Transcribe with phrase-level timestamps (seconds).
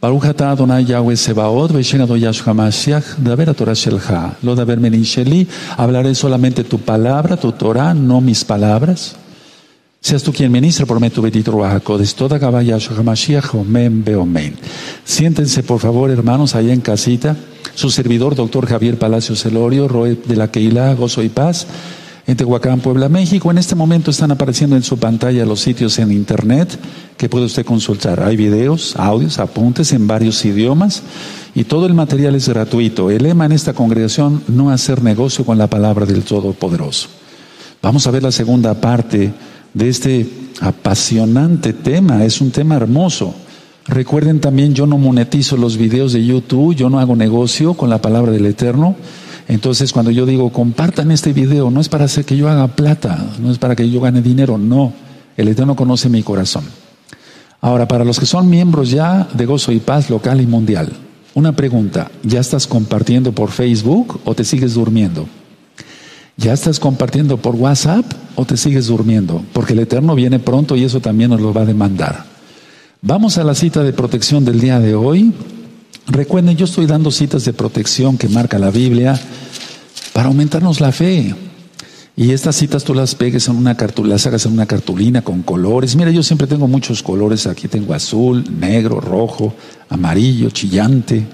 [0.00, 5.46] Baruch atah Adonai Yahweh Sebaot, Veshen Ado Yahshua Mashiach, Daber Torah Shelcha, Lo Daber Sheli,
[5.76, 9.16] hablaré solamente tu palabra, tu Torah, no mis palabras.
[10.00, 14.54] Seas tú quien ministra por medio tu bendito Ruajacodes, toda Gabá Yahshua Mashiach, Omen Beomen.
[15.04, 17.36] Siéntense por favor, hermanos, allá en casita.
[17.74, 21.66] Su servidor, doctor Javier Palacio Celorio, Roe de la Keila, Gozo y Paz
[22.30, 23.50] en Tehuacán, Puebla, México.
[23.50, 26.78] En este momento están apareciendo en su pantalla los sitios en internet
[27.16, 28.22] que puede usted consultar.
[28.22, 31.02] Hay videos, audios, apuntes en varios idiomas
[31.56, 33.10] y todo el material es gratuito.
[33.10, 37.08] El lema en esta congregación, no hacer negocio con la palabra del Todopoderoso.
[37.82, 39.32] Vamos a ver la segunda parte
[39.74, 40.28] de este
[40.60, 42.24] apasionante tema.
[42.24, 43.34] Es un tema hermoso.
[43.86, 48.00] Recuerden también, yo no monetizo los videos de YouTube, yo no hago negocio con la
[48.00, 48.94] palabra del Eterno.
[49.50, 53.18] Entonces, cuando yo digo, compartan este video, no es para hacer que yo haga plata,
[53.40, 54.92] no es para que yo gane dinero, no.
[55.36, 56.62] El Eterno conoce mi corazón.
[57.60, 60.92] Ahora, para los que son miembros ya de Gozo y Paz local y mundial,
[61.34, 65.26] una pregunta, ¿ya estás compartiendo por Facebook o te sigues durmiendo?
[66.36, 68.04] ¿Ya estás compartiendo por WhatsApp
[68.36, 69.42] o te sigues durmiendo?
[69.52, 72.24] Porque el Eterno viene pronto y eso también nos lo va a demandar.
[73.02, 75.32] Vamos a la cita de protección del día de hoy.
[76.10, 79.18] Recuerden, yo estoy dando citas de protección que marca la Biblia
[80.12, 81.36] para aumentarnos la fe.
[82.16, 85.42] Y estas citas tú las pegues en una cartulina, las hagas en una cartulina con
[85.42, 85.94] colores.
[85.94, 87.46] Mira, yo siempre tengo muchos colores.
[87.46, 89.54] Aquí tengo azul, negro, rojo,
[89.88, 91.24] amarillo, chillante.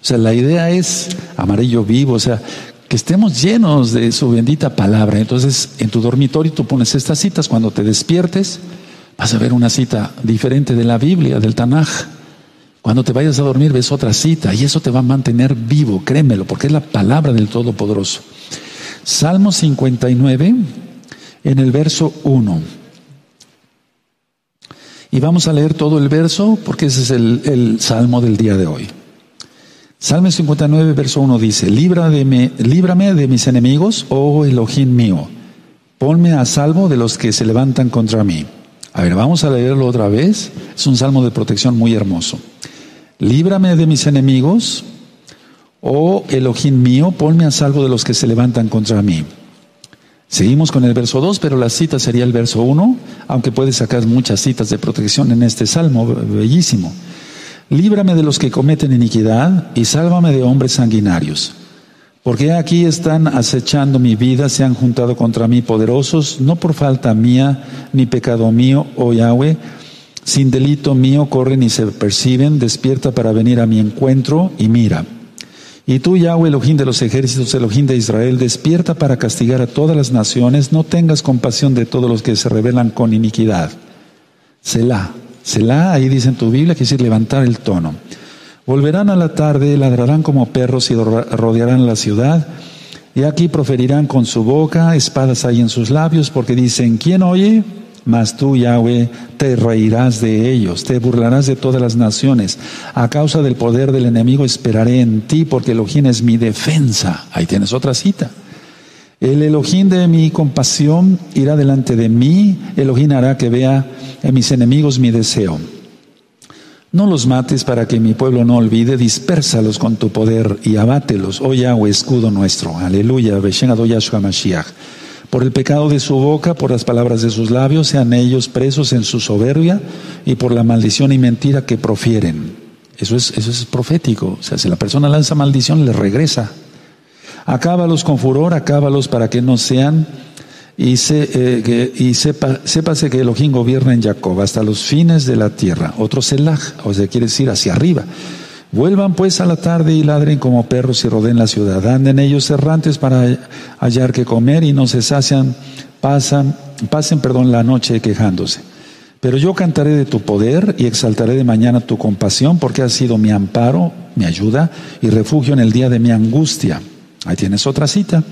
[0.00, 2.40] O sea, la idea es amarillo vivo, o sea,
[2.88, 5.18] que estemos llenos de su bendita palabra.
[5.18, 7.48] Entonces, en tu dormitorio tú pones estas citas.
[7.48, 8.60] Cuando te despiertes,
[9.18, 12.19] vas a ver una cita diferente de la Biblia, del Tanaj.
[12.82, 16.02] Cuando te vayas a dormir ves otra cita y eso te va a mantener vivo,
[16.04, 18.22] créemelo, porque es la palabra del Todopoderoso.
[19.04, 20.54] Salmo 59,
[21.44, 22.60] en el verso 1.
[25.12, 28.66] Y vamos a leer todo el verso porque ese es el, salmo del día de
[28.66, 28.88] hoy.
[29.98, 35.28] Salmo 59, verso 1 dice, líbrame, líbrame de mis enemigos, oh Elohim mío,
[35.98, 38.46] ponme a salvo de los que se levantan contra mí.
[38.92, 40.50] A ver, vamos a leerlo otra vez.
[40.74, 42.38] Es un salmo de protección muy hermoso.
[43.20, 44.82] Líbrame de mis enemigos,
[45.82, 49.24] oh Elohim mío, ponme a salvo de los que se levantan contra mí.
[50.26, 52.96] Seguimos con el verso 2, pero la cita sería el verso 1,
[53.28, 56.92] aunque puedes sacar muchas citas de protección en este salmo, bellísimo.
[57.68, 61.52] Líbrame de los que cometen iniquidad y sálvame de hombres sanguinarios.
[62.22, 67.12] Porque aquí están acechando mi vida, se han juntado contra mí poderosos, no por falta
[67.12, 69.58] mía ni pecado mío, oh Yahweh,
[70.24, 75.04] sin delito mío corren y se perciben, despierta para venir a mi encuentro y mira.
[75.86, 79.96] Y tú, Yahweh, Elohim de los ejércitos, Elohim de Israel, despierta para castigar a todas
[79.96, 83.70] las naciones, no tengas compasión de todos los que se rebelan con iniquidad.
[84.60, 85.10] Selah,
[85.42, 87.94] Selah, ahí dice en tu Biblia, quiere decir levantar el tono.
[88.66, 92.46] Volverán a la tarde, ladrarán como perros y rodearán la ciudad.
[93.14, 97.64] Y aquí proferirán con su boca, espadas hay en sus labios, porque dicen, ¿quién oye?
[98.10, 102.58] Mas tú, Yahweh, te reirás de ellos, te burlarás de todas las naciones.
[102.92, 107.26] A causa del poder del enemigo esperaré en ti, porque Elohim es mi defensa.
[107.32, 108.30] Ahí tienes otra cita.
[109.20, 112.58] El Elohim de mi compasión irá delante de mí.
[112.76, 113.86] Elohim hará que vea
[114.22, 115.60] en mis enemigos mi deseo.
[116.92, 121.40] No los mates para que mi pueblo no olvide, dispérsalos con tu poder y abátelos,
[121.40, 122.76] oh Yahweh, escudo nuestro.
[122.76, 124.66] Aleluya, Beshen Yahshua Mashiach.
[125.30, 128.92] Por el pecado de su boca, por las palabras de sus labios, sean ellos presos
[128.92, 129.80] en su soberbia
[130.26, 132.56] y por la maldición y mentira que profieren.
[132.98, 134.36] Eso es, eso es profético.
[134.38, 136.50] O sea, si la persona lanza maldición, le regresa.
[137.46, 140.06] Acábalos con furor, acábalos para que no sean
[140.76, 145.36] y, se, eh, y sepa, sépase que Elohim gobierna en Jacob hasta los fines de
[145.36, 145.94] la tierra.
[145.98, 148.04] Otro Selah, o sea, quiere decir hacia arriba.
[148.72, 151.84] Vuelvan pues a la tarde y ladren como perros y rodeen la ciudad.
[151.88, 153.36] Anden ellos errantes para
[153.78, 155.56] hallar que comer y no se sacian,
[156.00, 156.54] pasan,
[156.88, 158.60] pasen perdón, la noche quejándose.
[159.18, 163.18] Pero yo cantaré de tu poder y exaltaré de mañana tu compasión, porque has sido
[163.18, 164.70] mi amparo, mi ayuda
[165.02, 166.80] y refugio en el día de mi angustia.
[167.26, 168.22] Ahí tienes otra cita.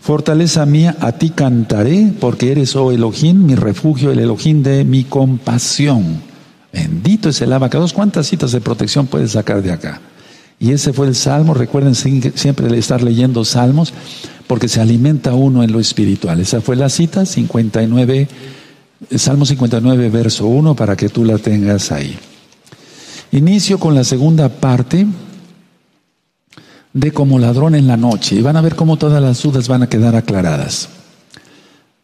[0.00, 5.04] Fortaleza mía, a ti cantaré, porque eres, oh Elohim, mi refugio, el Elohim de mi
[5.04, 6.31] compasión.
[6.72, 7.92] Bendito es el abacados.
[7.92, 10.00] ¿Cuántas citas de protección puedes sacar de acá?
[10.58, 11.54] Y ese fue el salmo.
[11.54, 13.92] Recuerden siempre estar leyendo salmos
[14.46, 16.40] porque se alimenta uno en lo espiritual.
[16.40, 18.28] Esa fue la cita 59,
[19.16, 22.16] Salmo 59, verso 1, para que tú la tengas ahí.
[23.32, 25.06] Inicio con la segunda parte
[26.92, 28.36] de como ladrón en la noche.
[28.36, 30.88] Y van a ver cómo todas las dudas van a quedar aclaradas.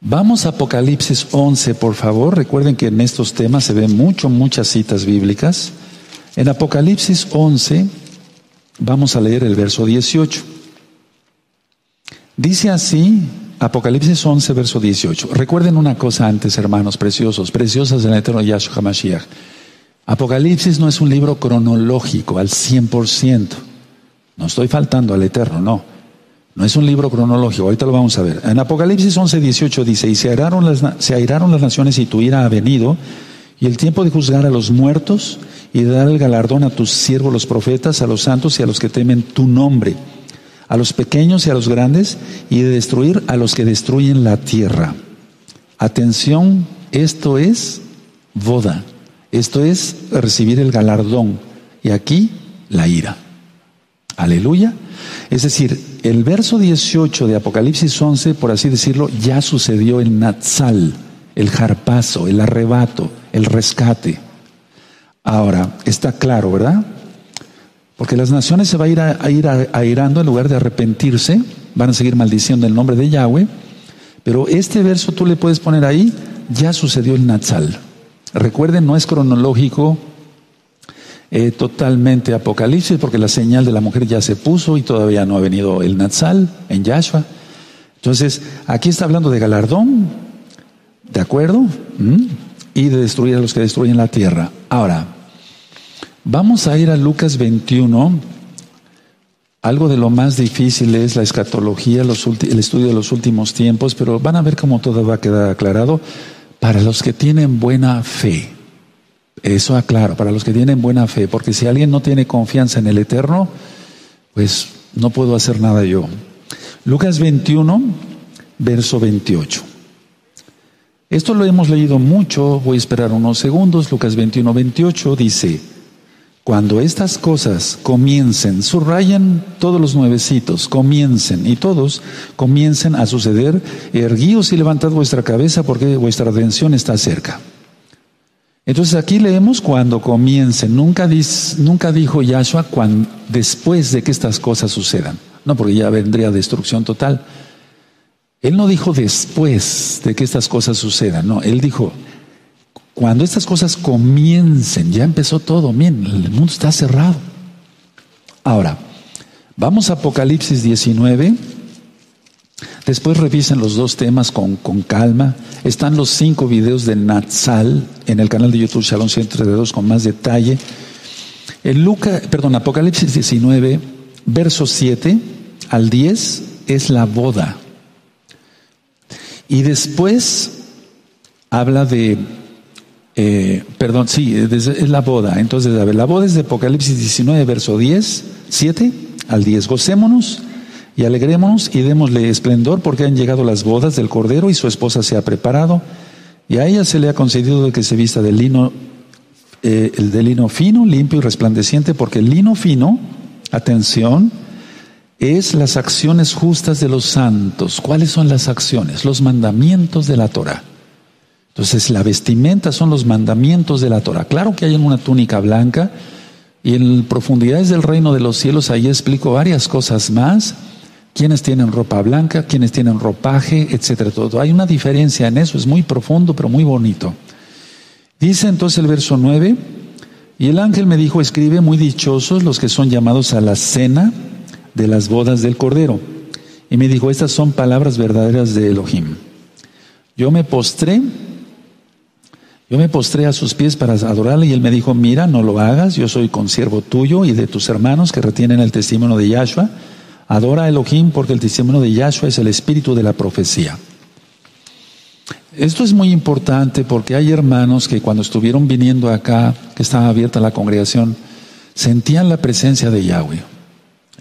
[0.00, 2.36] Vamos a Apocalipsis 11, por favor.
[2.36, 5.72] Recuerden que en estos temas se ven mucho, muchas citas bíblicas.
[6.36, 7.86] En Apocalipsis 11
[8.78, 10.42] vamos a leer el verso 18.
[12.36, 13.22] Dice así,
[13.58, 15.30] Apocalipsis 11, verso 18.
[15.32, 19.24] Recuerden una cosa antes, hermanos preciosos, preciosas del eterno Yahshua HaMashiach.
[20.06, 23.48] Apocalipsis no es un libro cronológico al 100%.
[24.36, 25.97] No estoy faltando al eterno, no.
[26.58, 28.40] No es un libro cronológico, ahorita lo vamos a ver.
[28.42, 32.20] En Apocalipsis 11, 18 dice, y se airaron las, se airaron las naciones y tu
[32.20, 32.96] ira ha venido,
[33.60, 35.38] y el tiempo de juzgar a los muertos
[35.72, 38.66] y de dar el galardón a tus siervos los profetas, a los santos y a
[38.66, 39.94] los que temen tu nombre,
[40.66, 42.18] a los pequeños y a los grandes,
[42.50, 44.96] y de destruir a los que destruyen la tierra.
[45.78, 47.82] Atención, esto es
[48.34, 48.82] boda,
[49.30, 51.38] esto es recibir el galardón,
[51.84, 52.32] y aquí
[52.68, 53.16] la ira.
[54.16, 54.74] Aleluya.
[55.30, 60.94] Es decir, el verso 18 de Apocalipsis 11, por así decirlo, ya sucedió el Natsal,
[61.34, 64.18] el jarpazo, el arrebato, el rescate.
[65.24, 66.84] Ahora, está claro, ¿verdad?
[67.96, 71.40] Porque las naciones se van a ir, a, ir airando en lugar de arrepentirse,
[71.74, 73.46] van a seguir maldiciendo el nombre de Yahweh,
[74.22, 76.12] pero este verso tú le puedes poner ahí,
[76.48, 77.78] ya sucedió el Natsal.
[78.34, 79.98] Recuerden, no es cronológico,
[81.30, 85.36] eh, totalmente Apocalipsis, porque la señal de la mujer ya se puso y todavía no
[85.36, 87.24] ha venido el Natsal en Yahshua.
[87.96, 90.08] Entonces, aquí está hablando de galardón,
[91.12, 91.66] ¿de acuerdo?
[91.98, 92.26] ¿Mm?
[92.72, 94.50] Y de destruir a los que destruyen la tierra.
[94.70, 95.06] Ahora,
[96.24, 98.20] vamos a ir a Lucas 21.
[99.60, 104.18] Algo de lo más difícil es la escatología, el estudio de los últimos tiempos, pero
[104.18, 106.00] van a ver cómo todo va a quedar aclarado
[106.60, 108.57] para los que tienen buena fe.
[109.42, 112.86] Eso aclaro, para los que tienen buena fe, porque si alguien no tiene confianza en
[112.86, 113.48] el Eterno,
[114.34, 116.06] pues no puedo hacer nada yo.
[116.84, 117.82] Lucas 21,
[118.58, 119.62] verso 28.
[121.10, 123.90] Esto lo hemos leído mucho, voy a esperar unos segundos.
[123.90, 125.60] Lucas 21, 28 dice,
[126.44, 132.02] cuando estas cosas comiencen, subrayan todos los nuevecitos, comiencen, y todos
[132.36, 133.60] comiencen a suceder,
[133.92, 137.40] erguíos y levantad vuestra cabeza porque vuestra redención está cerca.
[138.68, 140.76] Entonces aquí leemos cuando comiencen.
[140.76, 142.66] Nunca, dijo Yahshua
[143.30, 145.18] después de que estas cosas sucedan.
[145.46, 147.24] No, porque ya vendría destrucción total.
[148.42, 151.26] Él no dijo después de que estas cosas sucedan.
[151.26, 151.94] No, él dijo
[152.92, 154.92] cuando estas cosas comiencen.
[154.92, 155.72] Ya empezó todo.
[155.72, 157.16] Bien, el mundo está cerrado.
[158.44, 158.76] Ahora,
[159.56, 161.34] vamos a Apocalipsis 19.
[162.86, 165.36] Después revisen los dos temas con, con, calma.
[165.62, 170.04] Están los cinco videos de Natsal en el canal de YouTube Shalom 132 con más
[170.04, 170.58] detalle.
[171.62, 173.78] El Luca, perdón, Apocalipsis 19,
[174.26, 175.18] verso 7
[175.68, 177.56] al 10 es la boda.
[179.48, 180.52] Y después
[181.50, 182.18] habla de,
[183.16, 185.38] eh, perdón, sí, es la boda.
[185.40, 188.92] Entonces, a ver, la boda es de Apocalipsis 19, verso 10, 7
[189.28, 189.68] al 10.
[189.68, 190.42] Gocémonos
[190.98, 195.04] y alegrémonos y démosle esplendor porque han llegado las bodas del Cordero y su esposa
[195.04, 195.80] se ha preparado
[196.48, 198.72] y a ella se le ha concedido que se vista de lino,
[199.62, 202.98] eh, el de lino fino, limpio y resplandeciente porque el lino fino,
[203.52, 204.32] atención,
[205.20, 207.80] es las acciones justas de los santos.
[207.80, 209.04] ¿Cuáles son las acciones?
[209.04, 210.64] Los mandamientos de la Torah.
[211.50, 214.24] Entonces la vestimenta son los mandamientos de la Torah.
[214.24, 215.92] Claro que hay una túnica blanca
[216.64, 220.56] y en profundidades del reino de los cielos ahí explico varias cosas más
[221.14, 224.40] quienes tienen ropa blanca, quienes tienen ropaje, etcétera, todo.
[224.40, 227.12] Hay una diferencia en eso, es muy profundo, pero muy bonito.
[228.20, 229.56] Dice entonces el verso 9,
[230.38, 234.12] y el ángel me dijo, escribe muy dichosos los que son llamados a la cena
[234.74, 236.00] de las bodas del Cordero.
[236.70, 239.16] Y me dijo, estas son palabras verdaderas de Elohim.
[240.16, 241.00] Yo me postré,
[242.70, 245.58] yo me postré a sus pies para adorarle y él me dijo, mira, no lo
[245.58, 249.70] hagas, yo soy consiervo tuyo y de tus hermanos que retienen el testimonio de Yahshua
[250.28, 253.78] Adora a Elohim porque el testimonio de Yahshua es el espíritu de la profecía.
[255.56, 260.38] Esto es muy importante porque hay hermanos que cuando estuvieron viniendo acá, que estaba abierta
[260.38, 261.16] la congregación,
[261.74, 263.42] sentían la presencia de Yahweh.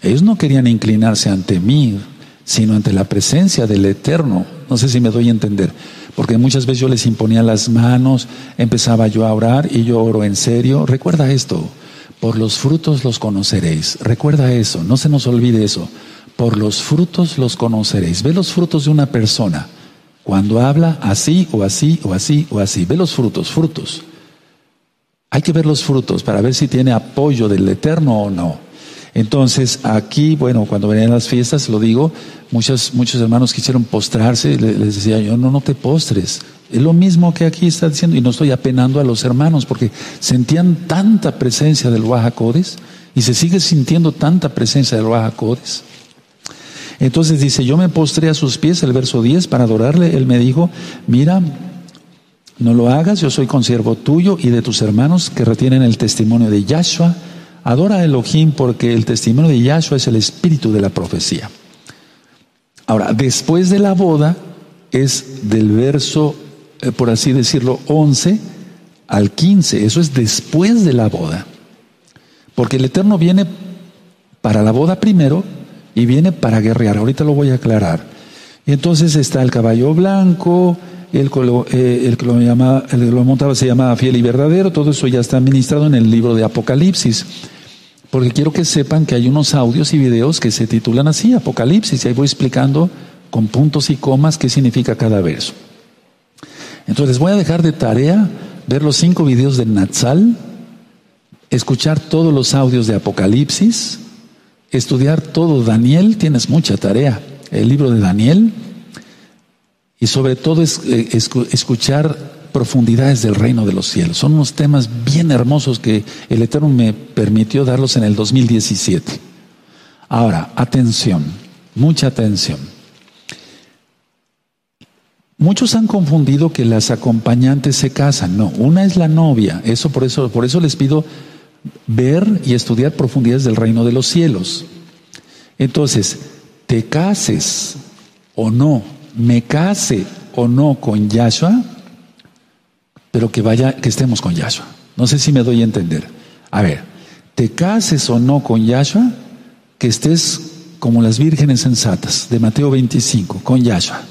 [0.00, 2.00] Ellos no querían inclinarse ante mí,
[2.44, 4.46] sino ante la presencia del Eterno.
[4.70, 5.70] No sé si me doy a entender,
[6.16, 10.24] porque muchas veces yo les imponía las manos, empezaba yo a orar y yo oro
[10.24, 10.86] en serio.
[10.86, 11.68] Recuerda esto,
[12.20, 13.98] por los frutos los conoceréis.
[14.00, 15.88] Recuerda eso, no se nos olvide eso.
[16.36, 18.22] Por los frutos los conoceréis.
[18.22, 19.68] Ve los frutos de una persona.
[20.24, 22.84] Cuando habla así o así o así o así.
[22.84, 24.02] Ve los frutos, frutos.
[25.30, 28.67] Hay que ver los frutos para ver si tiene apoyo del Eterno o no.
[29.14, 32.12] Entonces, aquí, bueno, cuando venían las fiestas, lo digo,
[32.50, 36.40] muchos, muchos hermanos quisieron postrarse, les decía yo, no, no te postres.
[36.70, 39.90] Es lo mismo que aquí está diciendo, y no estoy apenando a los hermanos, porque
[40.20, 42.76] sentían tanta presencia del Bajacodes,
[43.14, 45.82] y se sigue sintiendo tanta presencia del Bajacodes.
[47.00, 50.16] Entonces dice, yo me postré a sus pies, el verso 10, para adorarle.
[50.16, 50.68] Él me dijo,
[51.06, 51.40] mira,
[52.58, 56.50] no lo hagas, yo soy consiervo tuyo y de tus hermanos que retienen el testimonio
[56.50, 57.14] de Yahshua.
[57.68, 61.50] Adora a Elohim porque el testimonio de Yahshua es el espíritu de la profecía.
[62.86, 64.38] Ahora, después de la boda
[64.90, 66.34] es del verso,
[66.80, 68.40] eh, por así decirlo, 11
[69.06, 69.84] al 15.
[69.84, 71.44] Eso es después de la boda.
[72.54, 73.44] Porque el Eterno viene
[74.40, 75.44] para la boda primero
[75.94, 76.96] y viene para guerrear.
[76.96, 78.02] Ahorita lo voy a aclarar.
[78.64, 80.78] Y entonces está el caballo blanco,
[81.12, 81.30] el
[81.72, 84.92] eh, el, que lo llama, el que lo montaba se llamaba fiel y verdadero, todo
[84.92, 87.26] eso ya está ministrado en el libro de Apocalipsis.
[88.10, 92.04] Porque quiero que sepan que hay unos audios y videos que se titulan así, Apocalipsis,
[92.04, 92.88] y ahí voy explicando
[93.30, 95.52] con puntos y comas qué significa cada verso.
[96.86, 98.28] Entonces voy a dejar de tarea
[98.66, 100.36] ver los cinco videos de Natsal,
[101.50, 104.00] escuchar todos los audios de Apocalipsis,
[104.70, 107.20] estudiar todo Daniel, tienes mucha tarea.
[107.50, 108.52] El libro de Daniel,
[110.00, 114.18] y sobre todo es, eh, escuchar profundidades del reino de los cielos.
[114.18, 119.20] Son unos temas bien hermosos que el Eterno me permitió darlos en el 2017.
[120.08, 121.24] Ahora, atención,
[121.74, 122.58] mucha atención.
[125.36, 128.36] Muchos han confundido que las acompañantes se casan.
[128.36, 129.62] No, una es la novia.
[129.64, 131.04] Eso por eso, por eso les pido
[131.86, 134.64] ver y estudiar profundidades del reino de los cielos.
[135.58, 136.18] Entonces,
[136.66, 137.76] te cases
[138.34, 138.82] o no
[139.18, 141.62] me case o no con Yahshua,
[143.10, 144.66] pero que vaya, que estemos con Yahshua.
[144.96, 146.06] No sé si me doy a entender.
[146.50, 146.82] A ver,
[147.34, 149.10] te cases o no con Yahshua,
[149.78, 150.40] que estés
[150.78, 154.02] como las vírgenes sensatas de Mateo 25, con Yahshua.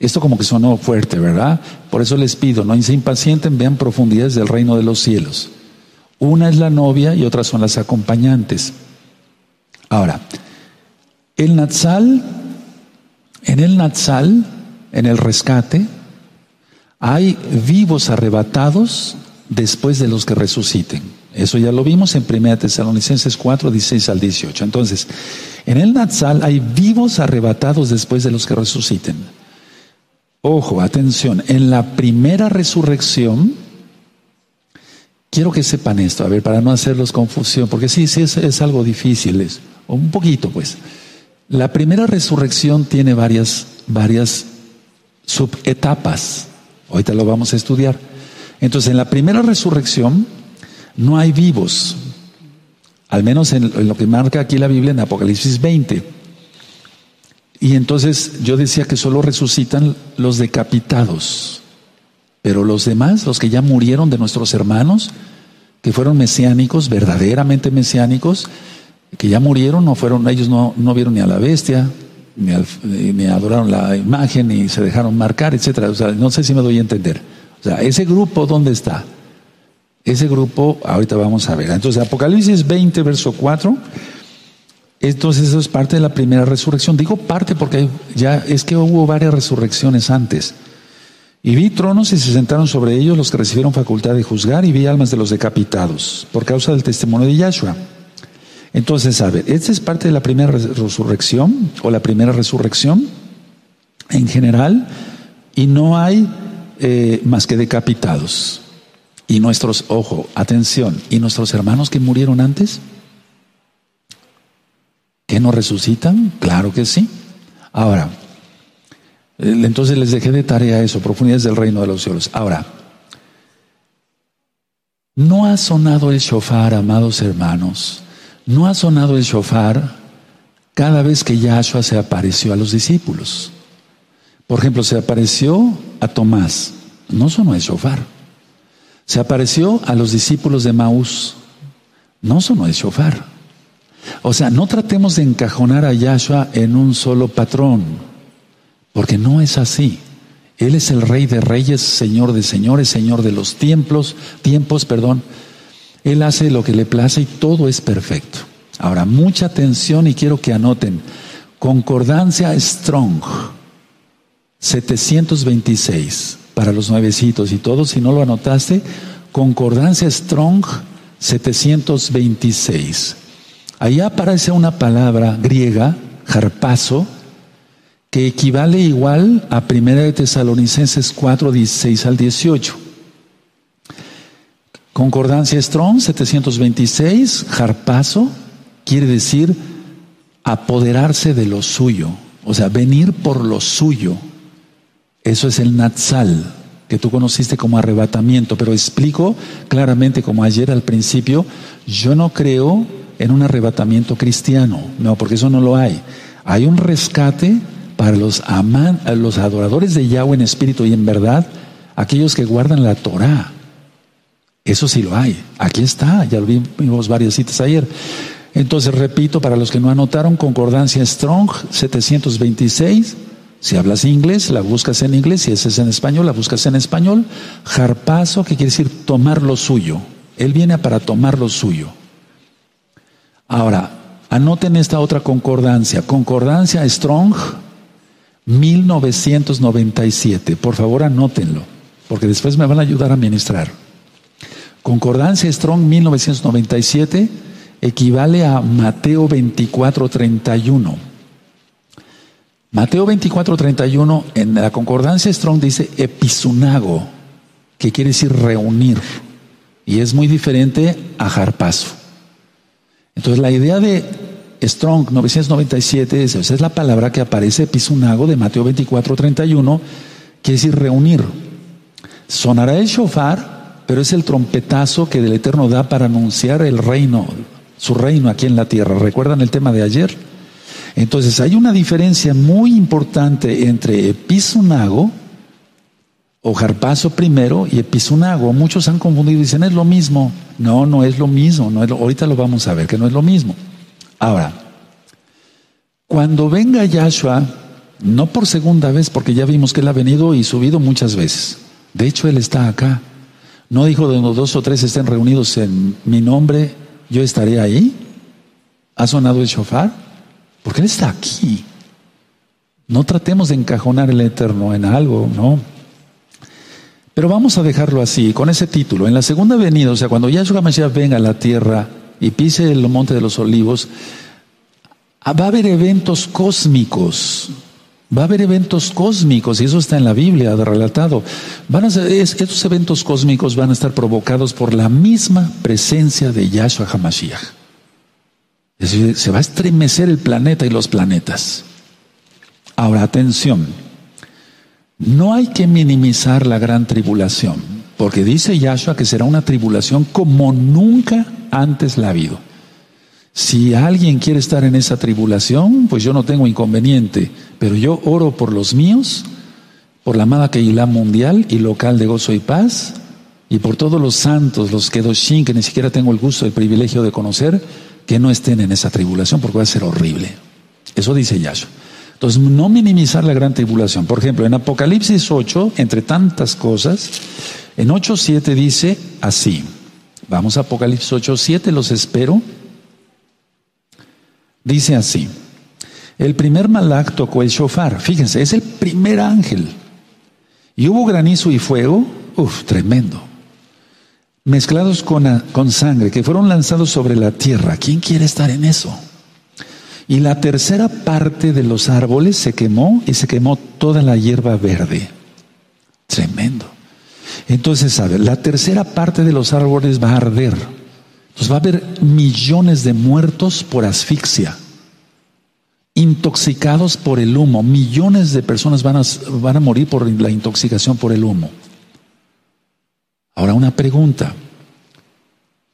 [0.00, 1.60] Esto como que sonó fuerte, ¿verdad?
[1.90, 5.50] Por eso les pido, no se impacienten, vean profundidades del reino de los cielos.
[6.20, 8.72] Una es la novia y otras son las acompañantes.
[9.88, 10.20] Ahora,
[11.36, 12.22] el Natsal
[13.44, 14.44] en el Natsal,
[14.92, 15.86] en el rescate,
[16.98, 17.36] hay
[17.66, 19.16] vivos arrebatados
[19.48, 21.02] después de los que resuciten.
[21.34, 24.64] Eso ya lo vimos en 1 Tesalonicenses 4, 16 al 18.
[24.64, 25.06] Entonces,
[25.66, 29.16] en el Natsal hay vivos arrebatados después de los que resuciten.
[30.40, 33.54] Ojo, atención, en la primera resurrección,
[35.30, 38.82] quiero que sepan esto, a ver, para no hacerlos confusión, porque sí, sí, es, algo
[38.82, 40.78] difícil, es, un poquito pues.
[41.48, 44.46] La primera resurrección tiene varias, varias
[45.24, 46.47] subetapas.
[46.90, 47.98] Ahorita lo vamos a estudiar.
[48.60, 50.26] Entonces, en la primera resurrección
[50.96, 51.96] no hay vivos,
[53.08, 56.02] al menos en, lo que marca aquí la Biblia en Apocalipsis 20.
[57.60, 61.62] Y entonces yo decía que solo resucitan los decapitados,
[62.42, 65.10] pero los demás, los que ya murieron de nuestros hermanos,
[65.82, 68.46] que fueron mesiánicos, verdaderamente mesiánicos,
[69.16, 71.88] que ya murieron, no fueron, ellos no, no vieron ni a la bestia,
[72.38, 75.90] ni, ni, adoraron la imagen, ni se dejaron marcar, etcétera.
[75.90, 77.20] O sea, no sé si me doy a entender.
[77.60, 79.04] O sea, ese grupo, ¿dónde está?
[80.04, 81.70] Ese grupo, ahorita vamos a ver.
[81.70, 83.76] Entonces, Apocalipsis 20, verso 4.
[85.00, 86.96] Entonces, eso es parte de la primera resurrección.
[86.96, 90.54] Digo parte porque ya es que hubo varias resurrecciones antes.
[91.42, 94.72] Y vi tronos y se sentaron sobre ellos los que recibieron facultad de juzgar, y
[94.72, 97.76] vi almas de los decapitados, por causa del testimonio de Yahshua.
[98.72, 103.08] Entonces, a ver, esta es parte de la primera resurrección o la primera resurrección
[104.10, 104.88] en general
[105.54, 106.28] y no hay
[106.80, 108.62] eh, más que decapitados.
[109.26, 112.80] Y nuestros, ojo, atención, ¿y nuestros hermanos que murieron antes?
[115.26, 116.32] ¿Que no resucitan?
[116.40, 117.08] Claro que sí.
[117.72, 118.08] Ahora,
[119.38, 122.30] entonces les dejé de tarea eso, profundidades del reino de los cielos.
[122.32, 122.64] Ahora,
[125.14, 128.02] no ha sonado el shofar, amados hermanos,
[128.48, 129.94] no ha sonado el shofar
[130.72, 133.50] cada vez que Yahshua se apareció a los discípulos.
[134.46, 136.72] Por ejemplo, se apareció a Tomás,
[137.10, 137.98] no sonó el shofar.
[139.04, 141.34] Se apareció a los discípulos de Maús,
[142.22, 143.22] no sonó el shofar.
[144.22, 147.84] O sea, no tratemos de encajonar a Yahshua en un solo patrón,
[148.94, 149.98] porque no es así.
[150.56, 155.22] Él es el rey de reyes, señor de señores, señor de los tiempos, tiempos, perdón,
[156.12, 158.38] él hace lo que le place y todo es perfecto.
[158.78, 161.00] Ahora, mucha atención y quiero que anoten.
[161.58, 163.20] Concordancia Strong,
[164.60, 168.80] 726, para los nuevecitos y todos, si no lo anotaste,
[169.32, 170.64] Concordancia Strong,
[171.18, 173.16] 726.
[173.80, 175.96] Ahí aparece una palabra griega,
[176.26, 177.06] harpazo,
[178.10, 182.87] que equivale igual a 1 de Tesalonicenses 4, 16 al 18.
[184.92, 188.28] Concordancia Strong 726, harpazo,
[188.84, 189.54] quiere decir
[190.44, 192.08] apoderarse de lo suyo,
[192.44, 194.16] o sea, venir por lo suyo.
[195.22, 196.54] Eso es el Natsal,
[196.88, 199.36] que tú conociste como arrebatamiento, pero explico
[199.68, 201.44] claramente como ayer al principio,
[201.86, 202.86] yo no creo
[203.18, 206.00] en un arrebatamiento cristiano, no, porque eso no lo hay.
[206.44, 207.60] Hay un rescate
[207.96, 211.46] para los, aman, los adoradores de Yahweh en espíritu y en verdad,
[211.94, 213.52] aquellos que guardan la Torah.
[214.68, 215.42] Eso sí lo hay.
[215.58, 217.88] Aquí está, ya lo vimos varias citas ayer.
[218.52, 223.16] Entonces, repito, para los que no anotaron, Concordancia Strong 726.
[223.60, 225.40] Si hablas inglés, la buscas en inglés.
[225.42, 227.24] Si es en español, la buscas en español.
[227.64, 230.02] Jarpazo, que quiere decir tomar lo suyo.
[230.36, 231.88] Él viene para tomar lo suyo.
[233.48, 236.02] Ahora, anoten esta otra concordancia.
[236.02, 237.34] Concordancia Strong
[238.44, 240.56] 1997.
[240.56, 241.62] Por favor, anótenlo,
[242.06, 243.87] porque después me van a ayudar a ministrar.
[244.88, 247.28] Concordancia Strong 1997
[247.82, 250.96] equivale a Mateo 24:31.
[252.70, 257.06] Mateo 24:31 en la concordancia Strong dice episunago,
[257.76, 258.98] que quiere decir reunir,
[259.84, 261.88] y es muy diferente a jarpazo.
[263.14, 264.02] Entonces la idea de
[264.62, 269.82] Strong 997 es, es la palabra que aparece episunago de Mateo 24:31,
[270.40, 271.22] quiere decir reunir.
[272.26, 273.57] Sonará el shofar,
[273.88, 277.26] pero es el trompetazo que del Eterno da para anunciar el reino,
[277.78, 278.98] su reino aquí en la tierra.
[278.98, 280.14] ¿Recuerdan el tema de ayer?
[280.94, 285.10] Entonces hay una diferencia muy importante entre episunago
[286.42, 288.52] o jarpazo primero y episunago.
[288.52, 290.32] Muchos han confundido y dicen es lo mismo.
[290.58, 291.70] No, no es lo mismo.
[291.70, 293.56] No es ahorita lo vamos a ver que no es lo mismo.
[294.18, 294.52] Ahora,
[296.06, 297.42] cuando venga Yahshua,
[298.02, 301.56] no por segunda vez, porque ya vimos que Él ha venido y subido muchas veces.
[301.94, 303.00] De hecho, Él está acá.
[303.70, 306.74] No dijo de dos o tres estén reunidos en mi nombre,
[307.10, 307.94] yo estaré ahí.
[308.96, 309.92] ¿Ha sonado el shofar?
[310.62, 311.64] Porque Él está aquí.
[312.86, 315.58] No tratemos de encajonar el Eterno en algo, ¿no?
[317.14, 319.06] Pero vamos a dejarlo así, con ese título.
[319.06, 321.88] En la segunda venida, o sea, cuando Yahshua Mashiach venga a la tierra,
[322.20, 323.88] y pise el monte de los olivos,
[325.26, 327.50] va a haber eventos cósmicos.
[328.16, 331.22] Va a haber eventos cósmicos, y eso está en la Biblia relatado.
[331.68, 336.48] Van a ser, estos eventos cósmicos van a estar provocados por la misma presencia de
[336.48, 337.42] Yahshua HaMashiach.
[338.78, 341.64] Es decir, se va a estremecer el planeta y los planetas.
[342.76, 343.66] Ahora, atención.
[344.98, 347.56] No hay que minimizar la gran tribulación,
[347.98, 352.47] porque dice Yahshua que será una tribulación como nunca antes la ha habido.
[353.38, 358.32] Si alguien quiere estar en esa tribulación, pues yo no tengo inconveniente, pero yo oro
[358.32, 359.24] por los míos,
[360.02, 362.94] por la amada Keilah mundial y local de gozo y paz,
[363.48, 367.04] y por todos los santos, los Kedoshim, que ni siquiera tengo el gusto, el privilegio
[367.04, 367.62] de conocer,
[368.06, 370.34] que no estén en esa tribulación, porque va a ser horrible.
[370.96, 371.68] Eso dice Yahshua.
[372.14, 374.04] Entonces, no minimizar la gran tribulación.
[374.04, 377.08] Por ejemplo, en Apocalipsis 8, entre tantas cosas,
[377.76, 379.62] en 8.7 dice así.
[380.26, 382.42] Vamos a Apocalipsis 8, 7, los espero.
[384.68, 385.26] Dice así,
[386.18, 389.66] el primer malak tocó el shofar, fíjense, es el primer ángel.
[390.76, 393.18] Y hubo granizo y fuego, uff, tremendo,
[394.44, 397.78] mezclados con, con sangre, que fueron lanzados sobre la tierra.
[397.78, 398.94] ¿Quién quiere estar en eso?
[400.06, 404.56] Y la tercera parte de los árboles se quemó y se quemó toda la hierba
[404.56, 405.08] verde.
[406.06, 406.66] Tremendo.
[407.48, 408.18] Entonces, ¿sabe?
[408.18, 410.77] La tercera parte de los árboles va a arder.
[411.38, 414.56] Entonces va a haber millones de muertos por asfixia,
[415.94, 417.62] intoxicados por el humo.
[417.62, 419.02] Millones de personas van a,
[419.40, 421.50] van a morir por la intoxicación por el humo.
[423.36, 424.34] Ahora una pregunta.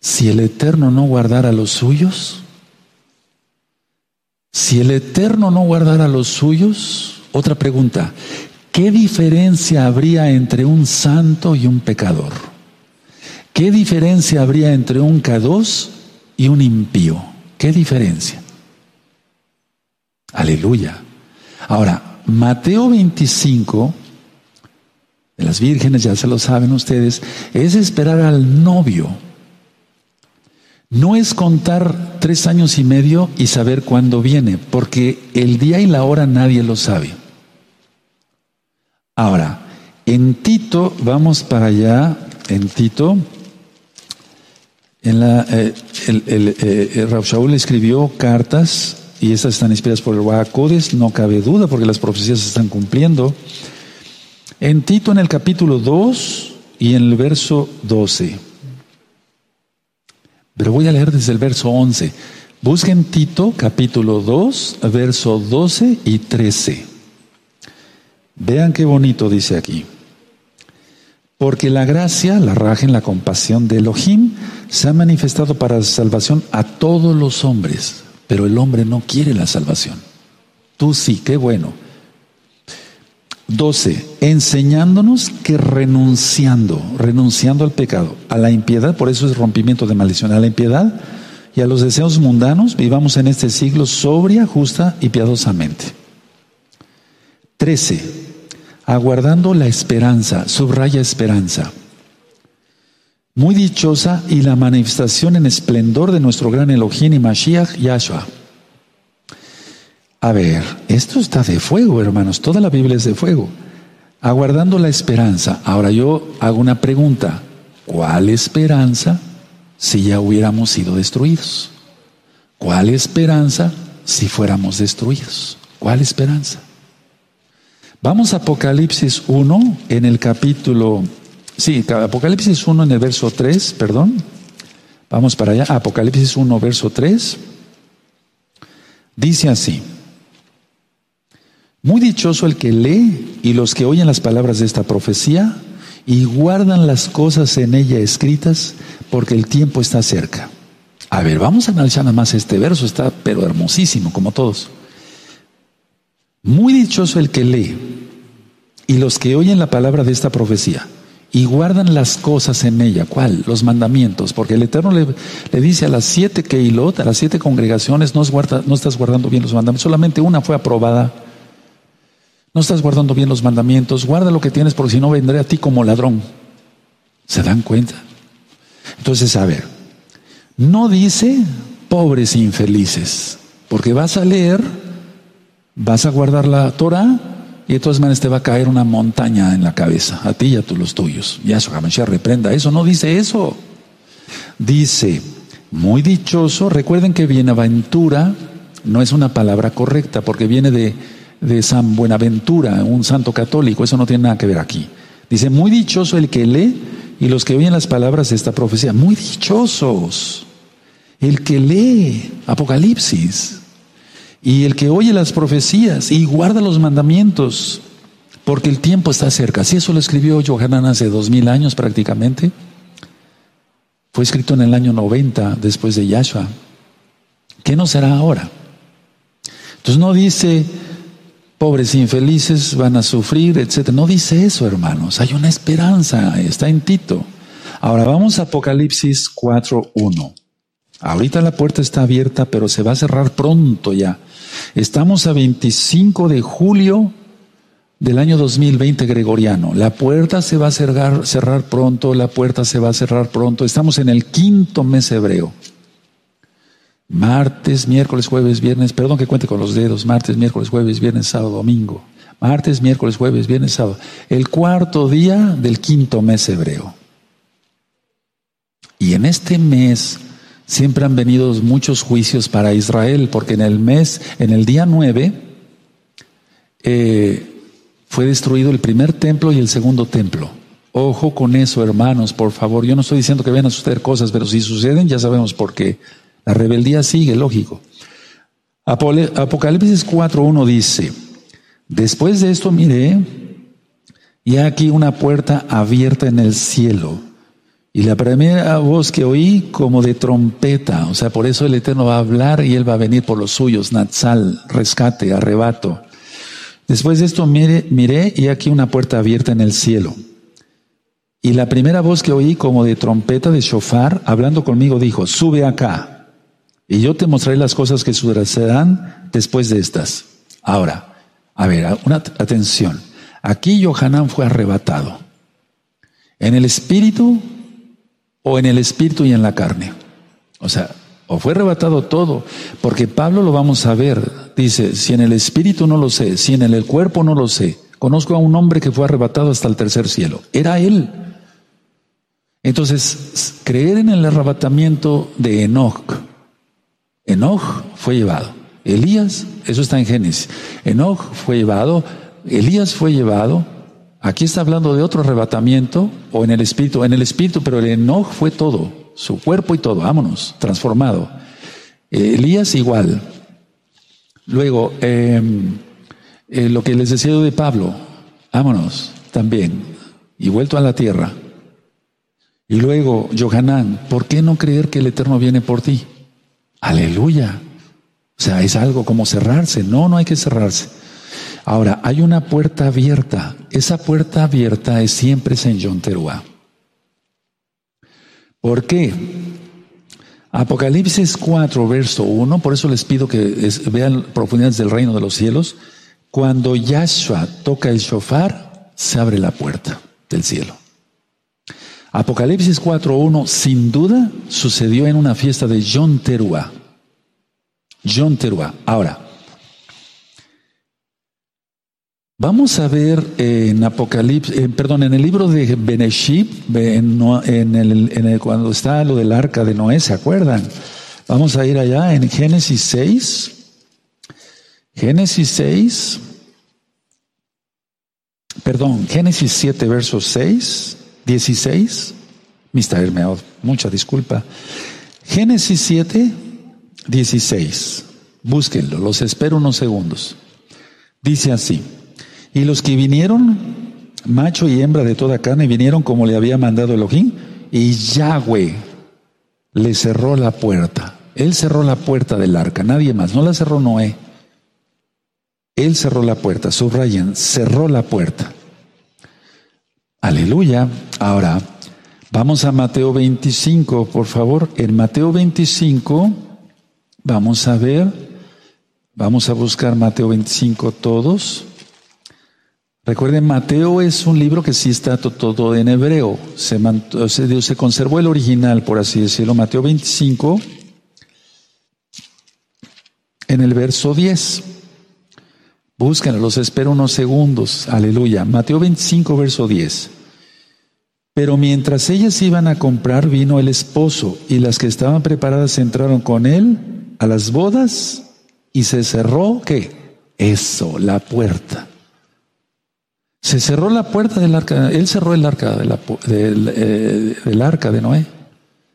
[0.00, 2.42] Si el Eterno no guardara los suyos,
[4.53, 8.12] si el Eterno no guardara los suyos, otra pregunta,
[8.74, 12.33] ¿Qué diferencia habría entre un santo y un pecador?
[13.54, 15.88] ¿Qué diferencia habría entre un K2
[16.36, 17.24] y un impío?
[17.56, 18.42] ¿Qué diferencia?
[20.32, 21.00] Aleluya.
[21.68, 23.94] Ahora, Mateo 25,
[25.36, 27.22] de las vírgenes, ya se lo saben ustedes,
[27.54, 29.08] es esperar al novio.
[30.90, 35.86] No es contar tres años y medio y saber cuándo viene, porque el día y
[35.86, 37.14] la hora nadie lo sabe.
[39.14, 39.60] Ahora,
[40.06, 43.16] en Tito, vamos para allá, en Tito,
[45.04, 45.74] En la, eh,
[46.08, 51.42] el, el, eh, Shaul escribió cartas y estas están inspiradas por el Wahakodes, no cabe
[51.42, 53.34] duda porque las profecías se están cumpliendo.
[54.60, 58.38] En Tito en el capítulo 2 y en el verso 12.
[60.56, 62.12] Pero voy a leer desde el verso 11.
[62.62, 66.86] Busquen Tito capítulo 2, verso 12 y 13.
[68.36, 69.84] Vean qué bonito dice aquí.
[71.38, 74.33] Porque la gracia, la raja en la compasión de Elohim,
[74.68, 79.47] se ha manifestado para salvación a todos los hombres, pero el hombre no quiere la
[79.47, 79.97] salvación.
[80.77, 81.73] Tú sí, qué bueno.
[83.49, 84.16] 12.
[84.20, 90.33] Enseñándonos que renunciando, renunciando al pecado, a la impiedad, por eso es rompimiento de maldición,
[90.33, 91.01] a la impiedad
[91.55, 95.85] y a los deseos mundanos, vivamos en este siglo sobria, justa y piadosamente.
[97.59, 98.23] 13
[98.87, 101.73] aguardando la esperanza, subraya esperanza.
[103.35, 108.27] Muy dichosa y la manifestación en esplendor de nuestro gran Elohim y Mashiach Yahshua.
[110.20, 113.49] A ver, esto está de fuego, hermanos, toda la Biblia es de fuego.
[114.20, 115.61] Aguardando la esperanza.
[115.64, 117.42] Ahora yo hago una pregunta.
[117.85, 119.20] ¿Cuál esperanza
[119.77, 121.70] si ya hubiéramos sido destruidos?
[122.57, 123.70] ¿Cuál esperanza
[124.07, 125.59] si fuéramos destruidos?
[125.79, 126.61] ¿Cuál esperanza?
[128.04, 131.02] Vamos a Apocalipsis 1 en el capítulo,
[131.56, 134.22] sí, Apocalipsis 1 en el verso 3, perdón.
[135.08, 137.38] Vamos para allá, Apocalipsis 1, verso 3.
[139.16, 139.80] Dice así,
[141.80, 145.56] muy dichoso el que lee y los que oyen las palabras de esta profecía
[146.04, 148.74] y guardan las cosas en ella escritas
[149.08, 150.50] porque el tiempo está cerca.
[151.08, 154.68] A ver, vamos a analizar nada más este verso, está pero hermosísimo como todos.
[156.44, 157.76] Muy dichoso el que lee
[158.87, 160.87] y los que oyen la palabra de esta profecía
[161.33, 163.07] y guardan las cosas en ella.
[163.07, 163.42] ¿Cuál?
[163.46, 164.33] Los mandamientos.
[164.33, 168.22] Porque el Eterno le, dice a las siete Keilot, a las siete congregaciones, no,
[168.66, 169.83] no estás guardando bien los mandamientos.
[169.83, 171.12] Solamente una fue aprobada.
[172.52, 174.04] No estás guardando bien los mandamientos.
[174.04, 176.22] Guarda lo que tienes porque si no vendré a ti como ladrón.
[177.26, 177.94] ¿Se dan cuenta?
[178.98, 179.64] Entonces, a ver,
[180.57, 181.42] no dice
[181.88, 183.38] pobres infelices.
[183.68, 184.62] Porque vas a leer
[185.76, 187.18] Vas a guardar la Torah
[187.66, 190.46] y de todas maneras te va a caer una montaña en la cabeza, a ti
[190.46, 191.40] y a todos los tuyos.
[191.44, 191.72] Ya eso,
[192.06, 193.56] reprenda eso, no dice eso.
[194.58, 195.20] Dice,
[195.72, 198.34] muy dichoso, recuerden que bienaventura
[198.84, 200.94] no es una palabra correcta porque viene de,
[201.40, 204.88] de San Buenaventura, un santo católico, eso no tiene nada que ver aquí.
[205.28, 206.80] Dice, muy dichoso el que lee
[207.18, 210.46] y los que oyen las palabras de esta profecía, muy dichosos.
[211.18, 213.60] El que lee Apocalipsis,
[214.44, 217.80] y el que oye las profecías y guarda los mandamientos,
[218.44, 219.64] porque el tiempo está cerca.
[219.64, 222.52] Si eso lo escribió Johanan hace dos mil años prácticamente,
[224.12, 226.46] fue escrito en el año 90 después de Yahshua.
[227.62, 228.50] ¿Qué no será ahora?
[229.78, 230.66] Entonces no dice
[231.57, 233.88] pobres infelices van a sufrir, etc.
[233.92, 235.22] No dice eso, hermanos.
[235.22, 237.24] Hay una esperanza, está en Tito.
[237.80, 240.35] Ahora vamos a Apocalipsis 4.1.
[241.00, 244.18] Ahorita la puerta está abierta, pero se va a cerrar pronto ya.
[244.74, 247.12] Estamos a 25 de julio
[247.98, 249.72] del año 2020 gregoriano.
[249.74, 253.64] La puerta se va a cerrar, pronto, la puerta se va a cerrar pronto.
[253.64, 255.53] Estamos en el quinto mes hebreo.
[257.09, 261.50] Martes, miércoles, jueves, viernes, perdón que cuente con los dedos, martes, miércoles, jueves, viernes, sábado,
[261.50, 262.03] domingo.
[262.40, 263.98] Martes, miércoles, jueves, viernes, sábado.
[264.29, 266.94] El cuarto día del quinto mes hebreo.
[268.98, 270.18] Y en este mes
[270.66, 275.33] siempre han venido muchos juicios para Israel, porque en el mes, en el día 9,
[276.83, 277.46] eh,
[278.09, 280.50] fue destruido el primer templo y el segundo templo.
[280.92, 282.85] Ojo con eso, hermanos, por favor.
[282.87, 285.74] Yo no estoy diciendo que vayan a suceder cosas, pero si suceden, ya sabemos por
[285.74, 285.98] qué.
[286.44, 287.81] La rebeldía sigue, lógico.
[288.85, 291.11] Apocalipsis 4.1 dice,
[291.88, 293.18] después de esto miré,
[294.44, 297.18] y aquí una puerta abierta en el cielo
[297.96, 302.07] y la primera voz que oí como de trompeta, o sea, por eso el Eterno
[302.07, 306.02] va a hablar y Él va a venir por los suyos, Natsal, rescate, arrebato.
[306.88, 310.12] Después de esto miré, y aquí una puerta abierta en el cielo.
[311.40, 315.64] Y la primera voz que oí como de trompeta de shofar, hablando conmigo, dijo, sube
[315.64, 316.30] acá,
[316.88, 320.24] y yo te mostraré las cosas que sucederán después de estas.
[320.62, 321.14] Ahora,
[321.54, 323.00] a ver, una atención.
[323.40, 325.20] Aquí Johanán fue arrebatado.
[326.40, 327.40] En el espíritu
[328.44, 329.92] o en el espíritu y en la carne.
[330.61, 330.90] O sea,
[331.26, 332.44] o fue arrebatado todo,
[332.80, 336.54] porque Pablo lo vamos a ver, dice, si en el espíritu no lo sé, si
[336.54, 339.76] en el cuerpo no lo sé, conozco a un hombre que fue arrebatado hasta el
[339.76, 341.11] tercer cielo, era él.
[342.62, 346.14] Entonces, creer en el arrebatamiento de Enoch.
[347.26, 348.52] Enoch fue llevado.
[348.85, 350.48] Elías, eso está en Génesis.
[350.85, 352.04] Enoch fue llevado,
[352.46, 353.66] Elías fue llevado.
[354.24, 357.84] Aquí está hablando de otro arrebatamiento, o en el espíritu, en el espíritu, pero el
[357.84, 361.28] Enoch fue todo, su cuerpo y todo, vámonos, transformado.
[362.10, 363.20] Elías igual.
[364.46, 365.76] Luego, em,
[366.48, 367.94] eh, lo que les decía de Pablo,
[368.50, 369.82] vámonos también,
[370.38, 371.30] y vuelto a la tierra.
[372.66, 376.02] Y luego, Johanán, ¿por qué no creer que el Eterno viene por ti?
[376.80, 377.60] Aleluya.
[378.38, 379.84] O sea, es algo como cerrarse.
[379.84, 380.88] No, no hay que cerrarse.
[381.64, 383.57] Ahora, hay una puerta abierta.
[383.70, 386.42] Esa puerta abierta es siempre en John Teruá.
[388.61, 389.12] ¿Por qué?
[390.53, 395.35] Apocalipsis 4, verso 1, por eso les pido que vean profundidades del reino de los
[395.35, 395.77] cielos.
[396.31, 400.00] Cuando Yahshua toca el shofar, se abre la puerta
[400.31, 400.77] del cielo.
[402.12, 406.70] Apocalipsis 4.1 sin duda sucedió en una fiesta de John Teruá.
[408.05, 408.72] John Teruá.
[408.87, 409.23] Ahora,
[412.38, 418.70] vamos a ver en Apocalipsis, eh, perdón, en el libro de Beneshib, en, el, cuando
[418.70, 420.62] está lo del arca de Noé, ¿se acuerdan?
[421.27, 423.53] Vamos a ir allá en Génesis 6.
[424.94, 426.20] Génesis 6.
[428.62, 430.99] Perdón, Génesis 7, verso 6.
[431.25, 432.14] 16,
[432.73, 432.99] Mr.
[432.99, 434.44] Hermeod, mucha disculpa.
[435.25, 436.31] Génesis 7,
[437.09, 438.05] 16.
[438.42, 440.37] Búsquenlo, los espero unos segundos.
[441.23, 441.83] Dice así,
[442.54, 443.58] y los que vinieron,
[444.24, 447.32] macho y hembra de toda carne, vinieron como le había mandado Elohim,
[447.72, 448.74] y Yahweh
[449.72, 451.18] le cerró la puerta.
[451.34, 454.14] Él cerró la puerta del arca, nadie más, no la cerró Noé.
[455.74, 458.52] Él cerró la puerta, subrayen, cerró la puerta.
[460.20, 460.88] Aleluya.
[461.18, 461.60] Ahora,
[462.30, 464.68] vamos a Mateo 25, por favor.
[464.76, 466.30] En Mateo 25,
[467.24, 468.06] vamos a ver,
[469.16, 471.66] vamos a buscar Mateo 25 todos.
[473.06, 476.38] Recuerden, Mateo es un libro que sí está todo en hebreo.
[476.56, 476.80] Se,
[477.28, 479.54] se, se conservó el original, por así decirlo.
[479.54, 480.58] Mateo 25,
[483.48, 484.62] en el verso 10.
[485.98, 487.88] Búsquenlo, los espero unos segundos.
[487.90, 488.46] Aleluya.
[488.46, 490.10] Mateo 25, verso 10.
[491.34, 496.22] Pero mientras ellas iban a comprar, vino el esposo y las que estaban preparadas entraron
[496.22, 496.78] con él
[497.18, 498.22] a las bodas
[498.72, 500.16] y se cerró, ¿qué?
[500.38, 501.88] Eso, la puerta.
[503.44, 507.61] Se cerró la puerta del arca, él cerró el arca de la, del, eh, del
[507.61, 508.24] arca de Noé.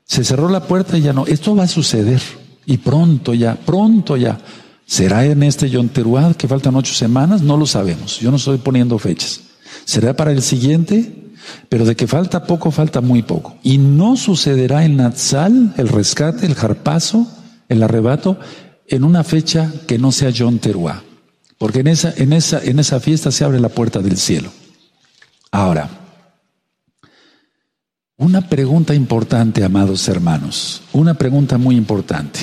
[0.04, 1.28] Se cerró la puerta y ya no.
[1.28, 2.20] Esto va a suceder
[2.66, 4.40] y pronto ya, pronto ya.
[4.88, 7.44] ¿Será en este Yom Teruah que faltan ocho semanas?
[7.44, 8.20] No lo sabemos.
[8.22, 9.42] Yo no estoy poniendo fechas.
[9.86, 11.32] ¿Será para el siguiente?
[11.70, 13.56] Pero de que falta poco, falta muy poco.
[13.62, 17.28] Y no sucederá en Natsal, el rescate, el jarpazo,
[17.68, 18.40] el arrebato,
[18.88, 21.04] en una fecha que no sea John Teruá.
[21.60, 24.52] Porque en esa, en, esa, en esa fiesta se abre la puerta del cielo.
[25.52, 25.90] Ahora,
[28.18, 30.82] una pregunta importante, amados hermanos.
[30.94, 32.40] Una pregunta muy importante.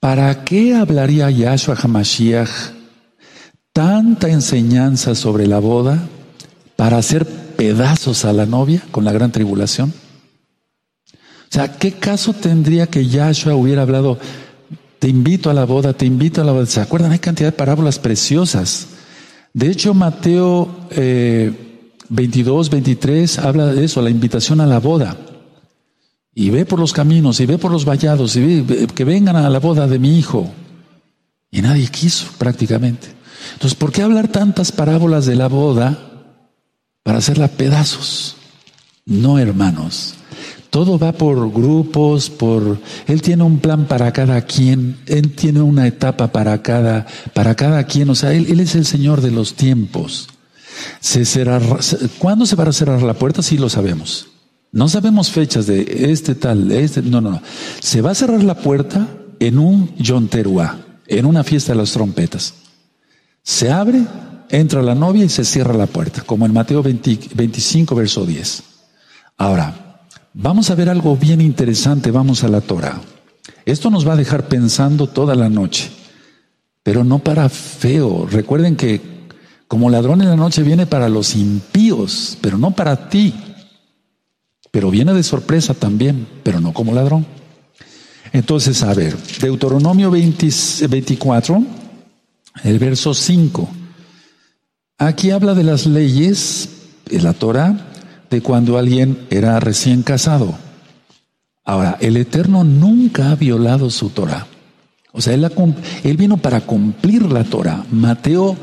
[0.00, 2.50] ¿Para qué hablaría Yahshua HaMashiach
[3.72, 6.08] tanta enseñanza sobre la boda?
[6.76, 9.92] ¿Para hacer pedazos a la novia con la gran tribulación?
[11.12, 14.18] O sea, ¿qué caso tendría que Yahshua hubiera hablado,
[14.98, 16.66] te invito a la boda, te invito a la boda?
[16.66, 17.12] ¿Se acuerdan?
[17.12, 18.88] Hay cantidad de parábolas preciosas.
[19.52, 20.68] De hecho, Mateo
[22.08, 25.16] 22, eh, 23 habla de eso, la invitación a la boda.
[26.34, 29.48] Y ve por los caminos, y ve por los vallados, y ve que vengan a
[29.48, 30.50] la boda de mi hijo.
[31.50, 33.08] Y nadie quiso prácticamente.
[33.54, 36.06] Entonces, ¿por qué hablar tantas parábolas de la boda
[37.06, 38.34] para hacerla pedazos.
[39.04, 40.14] No, hermanos.
[40.70, 45.86] Todo va por grupos, por Él tiene un plan para cada quien, Él tiene una
[45.86, 48.10] etapa para cada, para cada quien.
[48.10, 50.28] O sea, Él, es el Señor de los tiempos.
[51.00, 51.78] Se cerrará,
[52.18, 53.42] ¿Cuándo se va a cerrar la puerta?
[53.42, 54.28] Sí lo sabemos.
[54.72, 57.42] No sabemos fechas de este tal, este, no, no, no.
[57.80, 62.54] Se va a cerrar la puerta en un Yonteruá, en una fiesta de las trompetas.
[63.42, 64.02] Se abre
[64.50, 68.62] entra la novia y se cierra la puerta, como en Mateo 25, verso 10.
[69.36, 69.85] Ahora,
[70.36, 73.00] vamos a ver algo bien interesante, vamos a la Torah.
[73.64, 75.90] Esto nos va a dejar pensando toda la noche,
[76.82, 78.26] pero no para feo.
[78.30, 79.00] Recuerden que
[79.66, 83.34] como ladrón en la noche viene para los impíos, pero no para ti.
[84.70, 87.26] Pero viene de sorpresa también, pero no como ladrón.
[88.32, 91.64] Entonces, a ver, Deuteronomio 24,
[92.62, 93.68] el verso 5.
[94.98, 96.68] Aquí habla de las leyes,
[97.06, 97.95] de la Torah,
[98.30, 100.54] de cuando alguien era recién casado.
[101.64, 104.46] Ahora, el Eterno nunca ha violado su Torah.
[105.12, 107.84] O sea, él, vino para cumplir la Torah.
[107.90, 108.56] Mateo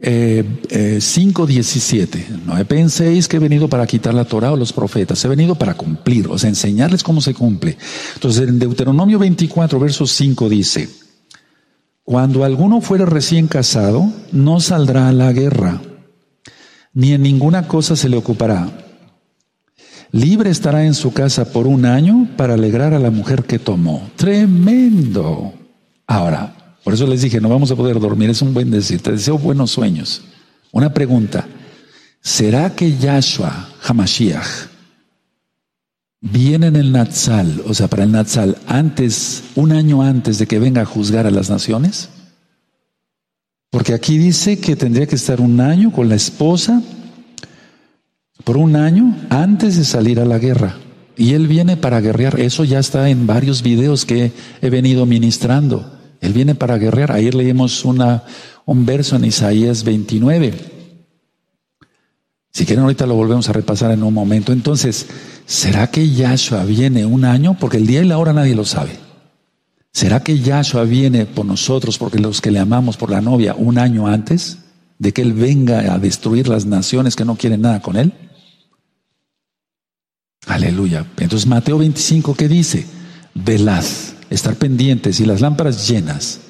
[0.00, 2.16] eh, 5.17.
[2.16, 5.22] Eh, no penséis que he venido para quitar la Torah o los profetas.
[5.24, 7.76] He venido para cumplir, o sea, enseñarles cómo se cumple.
[8.14, 10.88] Entonces, en Deuteronomio 24, verso 5 dice,
[12.04, 15.80] cuando alguno fuere recién casado, no saldrá a la guerra,
[16.94, 18.91] ni en ninguna cosa se le ocupará.
[20.12, 24.10] Libre estará en su casa por un año para alegrar a la mujer que tomó.
[24.16, 25.54] Tremendo.
[26.06, 29.12] Ahora, por eso les dije, no vamos a poder dormir, es un buen decir, te
[29.12, 30.20] deseo buenos sueños.
[30.70, 31.46] Una pregunta,
[32.20, 34.68] ¿será que Yahshua Hamashiach
[36.20, 40.58] viene en el Natsal, o sea, para el Natsal, antes, un año antes de que
[40.58, 42.10] venga a juzgar a las naciones?
[43.70, 46.82] Porque aquí dice que tendría que estar un año con la esposa,
[48.44, 50.76] por un año antes de salir a la guerra.
[51.16, 52.40] Y él viene para guerrear.
[52.40, 55.98] Eso ya está en varios videos que he venido ministrando.
[56.20, 57.12] Él viene para guerrear.
[57.12, 60.54] Ayer leímos un verso en Isaías 29.
[62.50, 64.52] Si quieren, ahorita lo volvemos a repasar en un momento.
[64.52, 65.06] Entonces,
[65.46, 67.56] ¿será que Yahshua viene un año?
[67.58, 68.92] Porque el día y la hora nadie lo sabe.
[69.92, 73.78] ¿Será que Yahshua viene por nosotros, porque los que le amamos por la novia, un
[73.78, 74.58] año antes
[74.98, 78.12] de que Él venga a destruir las naciones que no quieren nada con Él?
[80.46, 81.06] Aleluya.
[81.18, 82.86] Entonces, Mateo 25, ¿qué dice?
[83.34, 83.84] Velad
[84.30, 86.40] estar pendientes y las lámparas llenas.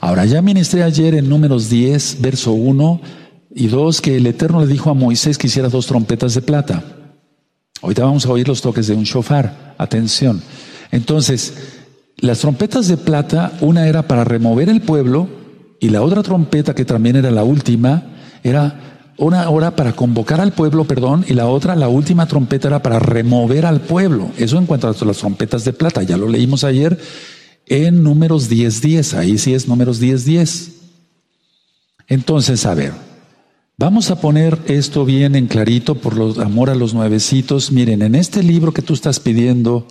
[0.00, 3.00] Ahora, ya ministré ayer en números 10, verso 1
[3.54, 6.82] y 2, que el Eterno le dijo a Moisés que hiciera dos trompetas de plata.
[7.80, 9.74] Ahorita vamos a oír los toques de un shofar.
[9.78, 10.42] Atención.
[10.90, 11.54] Entonces,
[12.16, 15.28] las trompetas de plata, una era para remover el pueblo
[15.80, 18.02] y la otra trompeta, que también era la última,
[18.42, 22.82] era una hora para convocar al pueblo, perdón, y la otra, la última trompeta era
[22.82, 24.30] para remover al pueblo.
[24.38, 26.98] Eso en cuanto a las trompetas de plata, ya lo leímos ayer
[27.66, 30.72] en números 10.10, ahí sí es números 10.10.
[32.06, 32.92] Entonces, a ver,
[33.76, 37.72] vamos a poner esto bien en clarito por los, amor a los nuevecitos.
[37.72, 39.86] Miren, en este libro que tú estás pidiendo,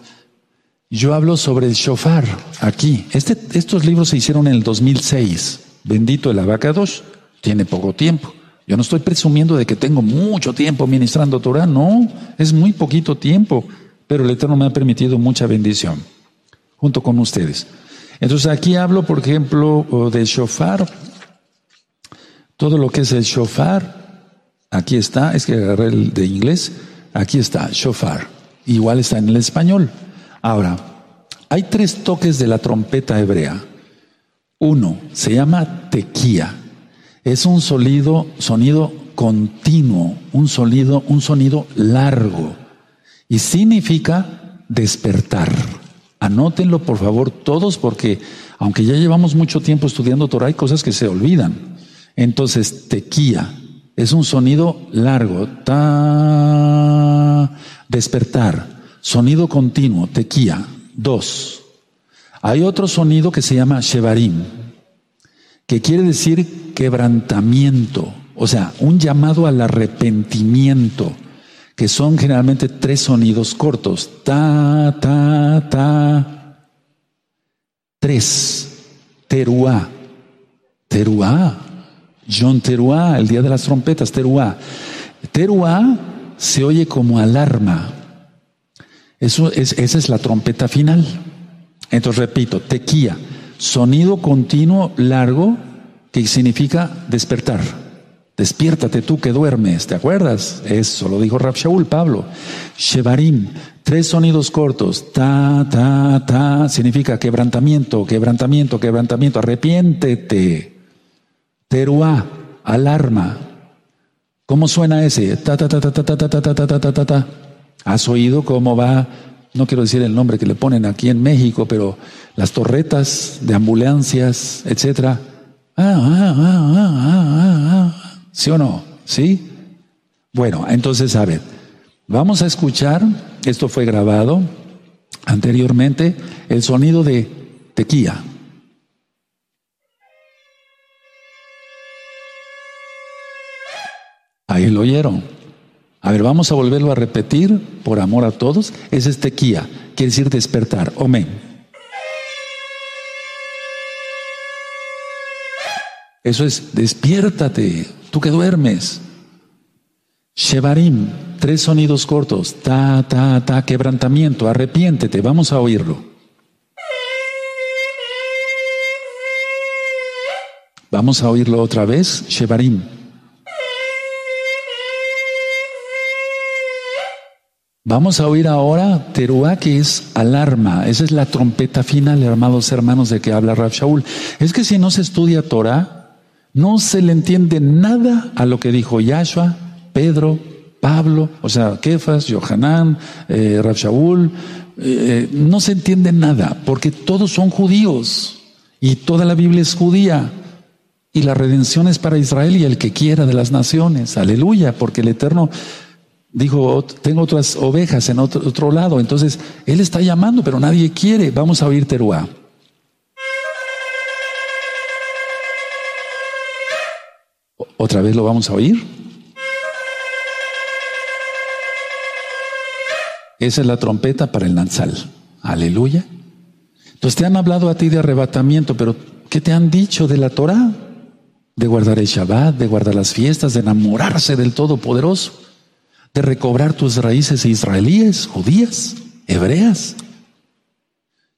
[0.89, 2.25] yo hablo sobre el shofar,
[2.61, 3.05] aquí.
[3.11, 5.59] Este, estos libros se hicieron en el 2006.
[5.83, 7.03] Bendito el abacados,
[7.41, 8.33] tiene poco tiempo.
[8.67, 12.05] Yo no estoy presumiendo de que tengo mucho tiempo ministrando Torah, no,
[12.37, 13.63] es muy poquito tiempo,
[14.07, 16.03] pero el Eterno me ha permitido mucha bendición
[16.75, 17.65] junto con ustedes.
[18.19, 20.85] Entonces aquí hablo, por ejemplo, del shofar,
[22.57, 24.35] todo lo que es el shofar,
[24.69, 26.73] aquí está, es que agarré el de inglés,
[27.13, 28.27] aquí está, shofar,
[28.65, 29.89] igual está en el español.
[30.41, 30.75] Ahora,
[31.47, 33.63] hay tres toques de la trompeta hebrea.
[34.59, 36.53] Uno se llama tequía
[37.31, 42.55] es un sonido, sonido continuo, un sonido, un sonido largo
[43.27, 45.51] y significa despertar.
[46.21, 48.19] Anótenlo por favor todos porque
[48.59, 51.75] aunque ya llevamos mucho tiempo estudiando Torah hay cosas que se olvidan.
[52.15, 53.53] Entonces, tequía
[53.97, 57.51] es un sonido largo, ta,
[57.89, 58.67] despertar,
[59.01, 60.65] sonido continuo, tequía.
[60.95, 61.61] Dos.
[62.41, 64.43] Hay otro sonido que se llama shevarim,
[65.67, 71.11] que quiere decir quebrantamiento, o sea, un llamado al arrepentimiento,
[71.75, 76.33] que son generalmente tres sonidos cortos, ta, ta, ta.
[77.99, 78.77] Tres,
[79.27, 79.89] teruá,
[80.87, 81.57] teruá,
[82.29, 84.57] John Teruá, el día de las trompetas, teruá.
[85.31, 85.97] Teruá
[86.37, 87.89] se oye como alarma.
[89.19, 91.05] Eso es, esa es la trompeta final.
[91.89, 93.17] Entonces repito, tequía
[93.57, 95.57] Sonido continuo largo
[96.11, 97.61] que significa despertar.
[98.37, 100.61] Despiértate tú que duermes, ¿te acuerdas?
[100.63, 102.23] Eso lo dijo Rab Shaul, Pablo.
[102.77, 103.47] Shevarim,
[103.81, 105.11] tres sonidos cortos.
[105.11, 109.39] Ta, ta, ta, significa quebrantamiento, quebrantamiento, quebrantamiento.
[109.39, 110.77] Arrepiéntete.
[111.67, 112.25] Teruá,
[112.63, 113.37] alarma.
[114.45, 115.35] ¿Cómo suena ese?
[115.37, 117.27] Ta, ta, ta, ta, ta, ta, ta, ta, ta, ta, ta, ta.
[117.85, 119.07] ¿Has oído cómo va
[119.53, 121.97] no quiero decir el nombre que le ponen aquí en México, pero
[122.35, 125.19] las torretas de ambulancias, etcétera.
[125.75, 126.33] Ah, ah,
[126.75, 128.83] ah, ¿Sí o no?
[129.05, 129.49] ¿Sí?
[130.33, 131.41] Bueno, entonces, a ver,
[132.07, 133.01] vamos a escuchar,
[133.45, 134.41] esto fue grabado
[135.25, 136.15] anteriormente,
[136.49, 137.29] el sonido de
[137.73, 138.23] tequía.
[144.47, 145.36] Ahí lo oyeron.
[146.01, 148.73] A ver, vamos a volverlo a repetir por amor a todos.
[148.91, 150.93] Es este kia, quiere decir despertar.
[150.99, 151.27] Amén.
[156.23, 159.01] Eso es, despiértate, tú que duermes.
[160.35, 161.07] Shevarim,
[161.39, 166.03] tres sonidos cortos, ta, ta, ta, quebrantamiento, arrepiéntete, vamos a oírlo.
[170.91, 172.96] Vamos a oírlo otra vez, Shevarim.
[177.89, 180.89] Vamos a oír ahora Teruá, que es alarma.
[180.89, 184.03] Esa es la trompeta final, hermanos hermanos, de que habla Rab Shaul.
[184.41, 186.17] Es que si no se estudia Torah,
[186.51, 189.55] no se le entiende nada a lo que dijo Yahshua,
[189.93, 190.37] Pedro,
[190.81, 192.97] Pablo, o sea, Kefas, Yohanan,
[193.29, 194.31] eh, Shaul.
[194.77, 198.39] Eh, no se entiende nada, porque todos son judíos
[198.81, 200.29] y toda la Biblia es judía.
[201.13, 204.17] Y la redención es para Israel y el que quiera de las naciones.
[204.17, 205.49] Aleluya, porque el Eterno
[206.37, 208.99] Dijo, tengo otras ovejas en otro, otro lado.
[208.99, 211.31] Entonces, Él está llamando, pero nadie quiere.
[211.31, 212.27] Vamos a oír Teruá.
[217.77, 218.85] ¿Otra vez lo vamos a oír?
[223.39, 224.93] Esa es la trompeta para el lanzal.
[225.41, 226.05] Aleluya.
[226.93, 228.95] Entonces te han hablado a ti de arrebatamiento, pero
[229.27, 230.71] ¿qué te han dicho de la Torah?
[231.55, 235.46] De guardar el Shabbat, de guardar las fiestas, de enamorarse del Todopoderoso
[236.17, 238.95] de recobrar tus raíces israelíes, judías,
[239.27, 239.95] hebreas.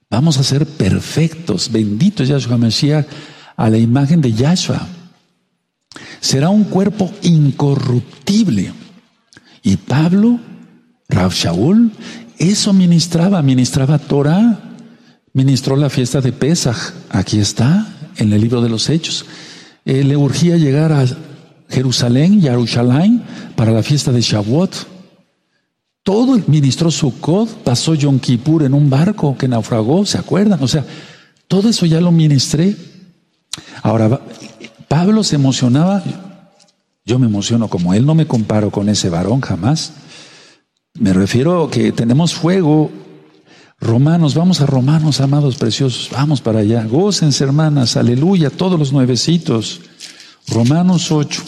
[0.09, 3.07] Vamos a ser perfectos, benditos Yahshua Mashiach,
[3.59, 4.89] a la imagen de Yahshua.
[6.18, 8.73] Será un cuerpo incorruptible.
[9.62, 10.41] Y Pablo,
[11.11, 11.93] Rav Shaul,
[12.39, 14.70] eso ministraba, ministraba Torah
[15.33, 16.93] ministró la fiesta de Pesach.
[17.11, 19.24] Aquí está, en el libro de los Hechos.
[19.85, 21.05] Eh, le urgía llegar a
[21.68, 23.22] Jerusalén, Jerusalén,
[23.57, 24.89] para la fiesta de Shavuot.
[26.03, 30.62] Todo ministró Sukkot, pasó Yom Kippur en un barco que naufragó, ¿se acuerdan?
[30.62, 30.85] O sea,
[31.47, 32.74] todo eso ya lo ministré.
[33.83, 34.20] Ahora,
[34.89, 36.03] Pablo se emocionaba,
[37.05, 39.93] yo me emociono como él, no me comparo con ese varón jamás.
[40.95, 42.91] Me refiero a que tenemos fuego
[43.81, 46.85] Romanos, vamos a Romanos, amados preciosos, vamos para allá.
[46.85, 49.81] Gócense, hermanas, aleluya, todos los nuevecitos.
[50.49, 51.43] Romanos 8.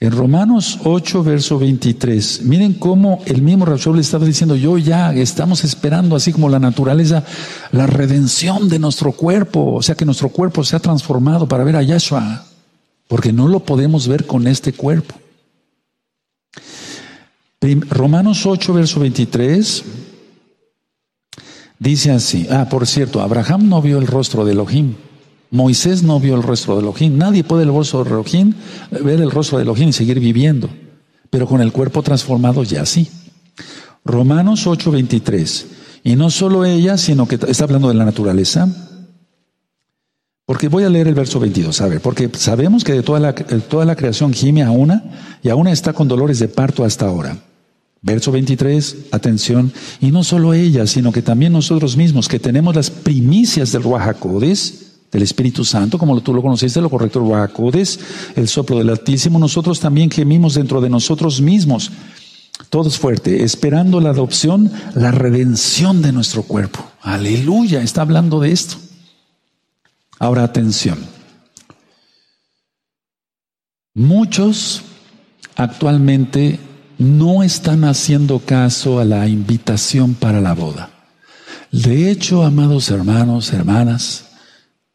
[0.00, 5.14] En Romanos 8, verso 23, miren cómo el mismo Raúl le estaba diciendo, yo ya
[5.14, 7.24] estamos esperando, así como la naturaleza,
[7.70, 11.82] la redención de nuestro cuerpo, o sea, que nuestro cuerpo sea transformado para ver a
[11.82, 12.44] Yahshua,
[13.06, 15.14] porque no lo podemos ver con este cuerpo.
[17.88, 19.84] Romanos 8, verso 23.
[21.82, 24.94] Dice así, ah, por cierto, Abraham no vio el rostro de Elohim,
[25.50, 28.54] Moisés no vio el rostro de Elohim, nadie puede el rostro de Elohim,
[29.02, 30.70] ver el rostro de Elohim y seguir viviendo,
[31.28, 33.10] pero con el cuerpo transformado ya sí.
[34.04, 35.66] Romanos 8:23,
[36.04, 38.68] y no solo ella, sino que está hablando de la naturaleza,
[40.44, 43.34] Porque voy a leer el verso 22, a ver, porque sabemos que de toda la,
[43.34, 45.02] toda la creación gime a una
[45.42, 47.38] y a una está con dolores de parto hasta ahora.
[48.04, 52.90] Verso 23, atención, y no solo ella, sino que también nosotros mismos, que tenemos las
[52.90, 58.00] primicias del Ruajacodes, del Espíritu Santo, como tú lo conociste, lo correcto, Ruajacodes,
[58.34, 61.92] el soplo del Altísimo, nosotros también gemimos dentro de nosotros mismos,
[62.70, 66.84] todos fuerte, esperando la adopción, la redención de nuestro cuerpo.
[67.02, 68.78] Aleluya, está hablando de esto.
[70.18, 70.98] Ahora atención.
[73.94, 74.82] Muchos
[75.54, 76.58] actualmente
[77.02, 80.90] no están haciendo caso a la invitación para la boda.
[81.70, 84.26] De hecho, amados hermanos, hermanas,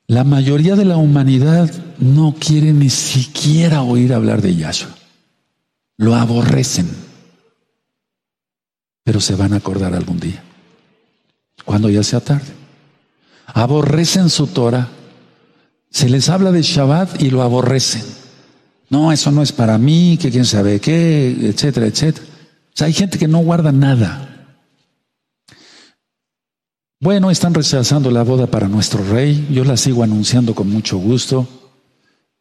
[0.08, 4.96] la mayoría de la humanidad no quiere ni siquiera oír hablar de Yahshua.
[5.98, 6.90] Lo aborrecen.
[9.04, 10.44] Pero se van a acordar algún día,
[11.66, 12.54] cuando ya sea tarde.
[13.48, 14.90] Aborrecen su Torah.
[15.90, 18.04] Se les habla de Shabbat y lo aborrecen.
[18.90, 22.26] No, eso no es para mí, que quién sabe qué, etcétera, etcétera.
[22.28, 24.56] O sea, hay gente que no guarda nada.
[27.00, 29.48] Bueno, están rechazando la boda para nuestro rey.
[29.52, 31.48] Yo la sigo anunciando con mucho gusto.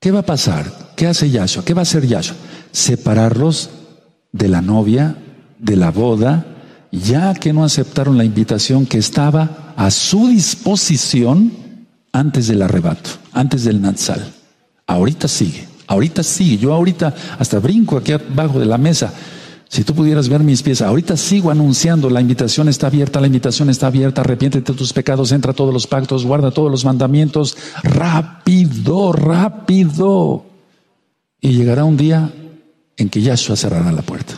[0.01, 0.93] ¿Qué va a pasar?
[0.97, 1.65] ¿Qué hace Yahshua?
[1.65, 2.37] ¿Qué va a hacer Yahshua?
[2.71, 3.71] Separarlos
[4.33, 5.17] de la novia,
[5.59, 6.47] de la boda,
[6.93, 11.53] ya que no aceptaron la invitación que estaba a su disposición
[12.13, 14.33] antes del arrebato, antes del Natsal.
[14.87, 15.67] Ahorita sigue.
[15.87, 19.13] Ahorita sí, yo ahorita hasta brinco aquí abajo de la mesa.
[19.69, 23.69] Si tú pudieras ver mis pies, ahorita sigo anunciando, la invitación está abierta, la invitación
[23.69, 27.57] está abierta, arrepiéntete de tus pecados, entra a todos los pactos, guarda todos los mandamientos,
[27.83, 30.47] rápido, rápido.
[31.41, 32.33] Y llegará un día
[32.97, 34.35] en que Yahshua cerrará la puerta,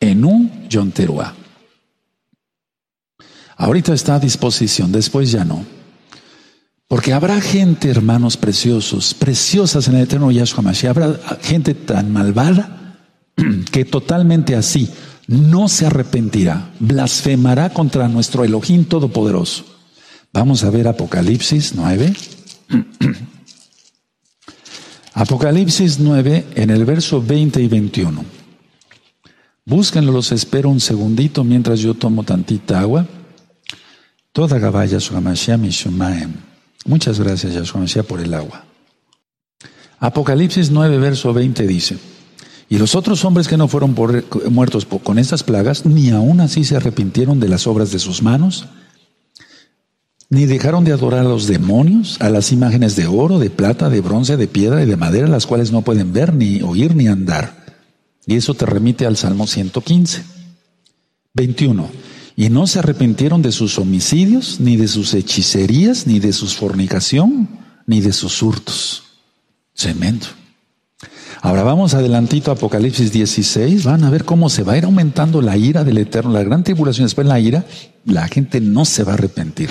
[0.00, 1.34] en un Yonteruá.
[3.56, 5.64] Ahorita está a disposición, después ya no.
[6.92, 10.90] Porque habrá gente, hermanos preciosos, preciosas en el eterno Yahshua Mashiach.
[10.90, 12.98] Habrá gente tan malvada
[13.72, 14.90] que totalmente así
[15.26, 19.64] no se arrepentirá, blasfemará contra nuestro Elohim Todopoderoso.
[20.34, 22.12] Vamos a ver Apocalipsis 9.
[25.14, 28.22] Apocalipsis 9 en el verso 20 y 21.
[29.64, 33.06] Búsquenlo, los espero un segundito mientras yo tomo tantita agua.
[34.34, 36.51] Toda Gabaya Mashiach Mishumaem.
[36.84, 38.64] Muchas gracias, Yahshua por el agua.
[40.00, 41.98] Apocalipsis 9, verso 20 dice,
[42.68, 43.94] y los otros hombres que no fueron
[44.50, 48.66] muertos con estas plagas, ni aún así se arrepintieron de las obras de sus manos,
[50.28, 54.00] ni dejaron de adorar a los demonios, a las imágenes de oro, de plata, de
[54.00, 57.76] bronce, de piedra y de madera, las cuales no pueden ver, ni oír, ni andar.
[58.26, 60.24] Y eso te remite al Salmo 115.
[61.34, 66.46] 21 y no se arrepintieron de sus homicidios, ni de sus hechicerías, ni de su
[66.46, 67.48] fornicación,
[67.86, 69.02] ni de sus hurtos.
[69.74, 70.28] Cemento.
[71.40, 75.42] Ahora vamos adelantito a Apocalipsis 16, van a ver cómo se va a ir aumentando
[75.42, 77.64] la ira del Eterno, la gran tribulación, después la ira,
[78.04, 79.70] la gente no se va a arrepentir.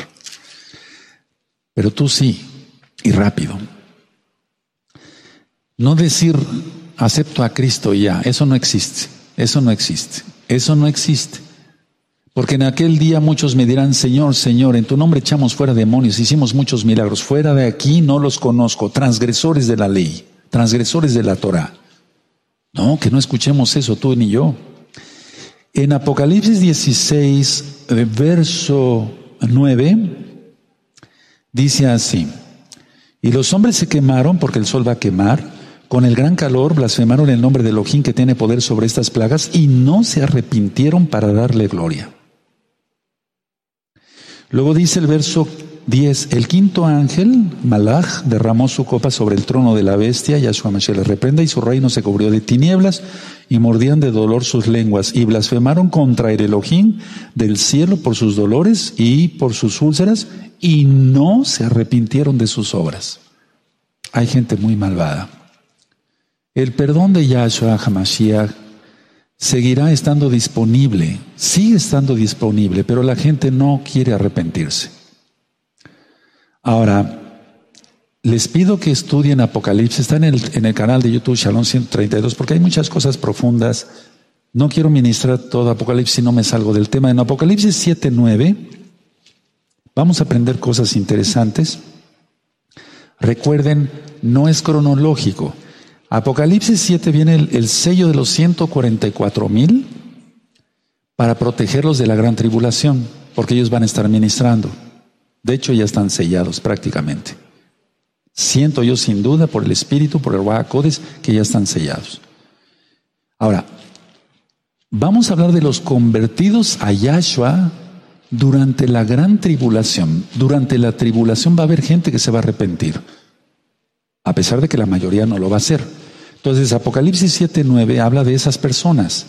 [1.74, 2.42] Pero tú sí,
[3.04, 3.58] y rápido.
[5.78, 6.36] No decir,
[6.98, 9.08] acepto a Cristo ya, eso no existe,
[9.38, 11.40] eso no existe, eso no existe.
[12.34, 16.18] Porque en aquel día muchos me dirán, Señor, Señor, en tu nombre echamos fuera demonios,
[16.18, 17.22] hicimos muchos milagros.
[17.22, 21.74] Fuera de aquí no los conozco, transgresores de la ley, transgresores de la Torah.
[22.74, 24.56] No, que no escuchemos eso tú ni yo.
[25.74, 29.12] En Apocalipsis 16, eh, verso
[29.42, 30.46] 9,
[31.52, 32.28] dice así,
[33.22, 35.44] y los hombres se quemaron porque el sol va a quemar,
[35.90, 39.52] con el gran calor blasfemaron el nombre de Elohim que tiene poder sobre estas plagas
[39.54, 42.10] y no se arrepintieron para darle gloria.
[44.52, 45.48] Luego dice el verso
[45.88, 50.72] 10, el quinto ángel, Malach, derramó su copa sobre el trono de la bestia, Yahshua
[50.72, 53.02] Mashiach le reprenda, y su reino se cubrió de tinieblas,
[53.50, 57.00] y mordían de dolor sus lenguas, y blasfemaron contra el Elohim
[57.34, 60.28] del cielo por sus dolores y por sus úlceras,
[60.60, 63.20] y no se arrepintieron de sus obras.
[64.12, 65.30] Hay gente muy malvada.
[66.54, 68.61] El perdón de Yahshua HaMashiach
[69.42, 74.92] seguirá estando disponible, sigue estando disponible, pero la gente no quiere arrepentirse.
[76.62, 77.48] Ahora,
[78.22, 82.36] les pido que estudien Apocalipsis, está en el, en el canal de YouTube Shalom 132,
[82.36, 83.88] porque hay muchas cosas profundas.
[84.54, 87.10] No quiero ministrar todo Apocalipsis si no me salgo del tema.
[87.10, 88.56] En Apocalipsis 7.9
[89.96, 91.80] vamos a aprender cosas interesantes.
[93.20, 93.90] Recuerden,
[94.22, 95.56] no es cronológico.
[96.14, 99.88] Apocalipsis 7 viene el, sello de los 144 mil
[101.16, 104.70] para protegerlos de la gran tribulación, porque ellos van a estar ministrando.
[105.42, 107.38] De hecho, ya están sellados prácticamente.
[108.34, 112.20] Siento yo sin duda por el Espíritu, por el Codes, que ya están sellados.
[113.40, 113.64] Ahora,
[114.90, 117.72] vamos a hablar de los convertidos a Yahshua
[118.30, 120.26] durante la gran tribulación.
[120.36, 123.00] Durante la tribulación va a haber gente que se va a arrepentir,
[124.26, 126.01] a pesar de que la mayoría no lo va a hacer.
[126.42, 129.28] Entonces, Apocalipsis 7:9 habla de esas personas.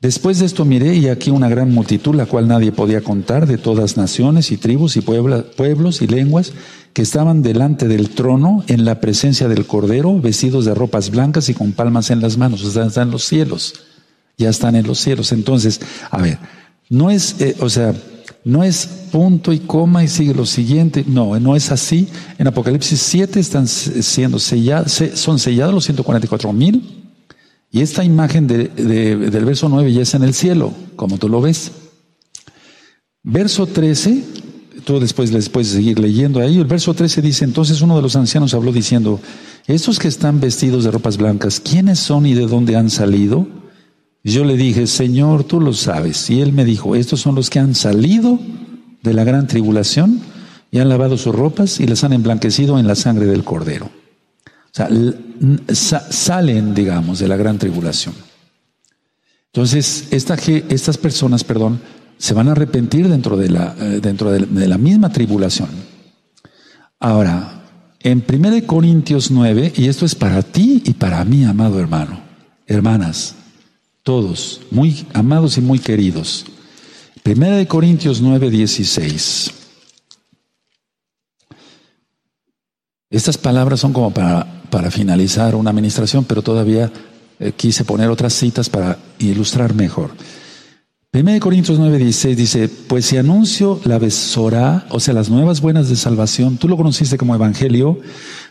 [0.00, 3.58] Después de esto miré y aquí una gran multitud, la cual nadie podía contar, de
[3.58, 6.54] todas naciones y tribus y pueblos y lenguas,
[6.94, 11.54] que estaban delante del trono en la presencia del Cordero, vestidos de ropas blancas y
[11.54, 12.64] con palmas en las manos.
[12.64, 13.74] O sea, están en los cielos.
[14.38, 15.32] Ya están en los cielos.
[15.32, 16.38] Entonces, a ver,
[16.88, 17.92] no es, eh, o sea,
[18.44, 21.04] no es punto y coma y sigue lo siguiente.
[21.06, 22.08] No, no es así.
[22.38, 27.00] En Apocalipsis 7 están siendo sellados, son sellados los 144 mil
[27.72, 31.70] y esta imagen del verso 9 ya es en el cielo, como tú lo ves.
[33.22, 34.24] Verso 13,
[34.84, 36.58] tú después les puedes seguir leyendo ahí.
[36.58, 39.20] El verso 13 dice, entonces uno de los ancianos habló diciendo,
[39.66, 43.46] estos que están vestidos de ropas blancas, ¿quiénes son y de dónde han salido?
[44.22, 46.28] Yo le dije, Señor, tú lo sabes.
[46.30, 48.38] Y él me dijo, estos son los que han salido
[49.02, 50.20] de la gran tribulación
[50.70, 53.86] y han lavado sus ropas y las han emblanquecido en la sangre del cordero.
[53.86, 54.88] O sea,
[56.10, 58.14] salen, digamos, de la gran tribulación.
[59.46, 61.80] Entonces, estas personas, perdón,
[62.18, 65.70] se van a arrepentir dentro de la, eh, de la misma tribulación.
[67.00, 67.62] Ahora,
[68.00, 72.20] en 1 Corintios 9, y esto es para ti y para mí, amado hermano,
[72.66, 73.34] hermanas,
[74.02, 76.46] todos, muy amados y muy queridos.
[77.24, 79.54] 1 Corintios 9, 16.
[83.10, 86.90] Estas palabras son como para para finalizar una administración, pero todavía
[87.38, 90.10] eh, quise poner otras citas para ilustrar mejor.
[91.12, 95.96] 1 Corintios 9:16 dice, pues si anuncio la besora, o sea, las nuevas buenas de
[95.96, 97.98] salvación, tú lo conociste como evangelio,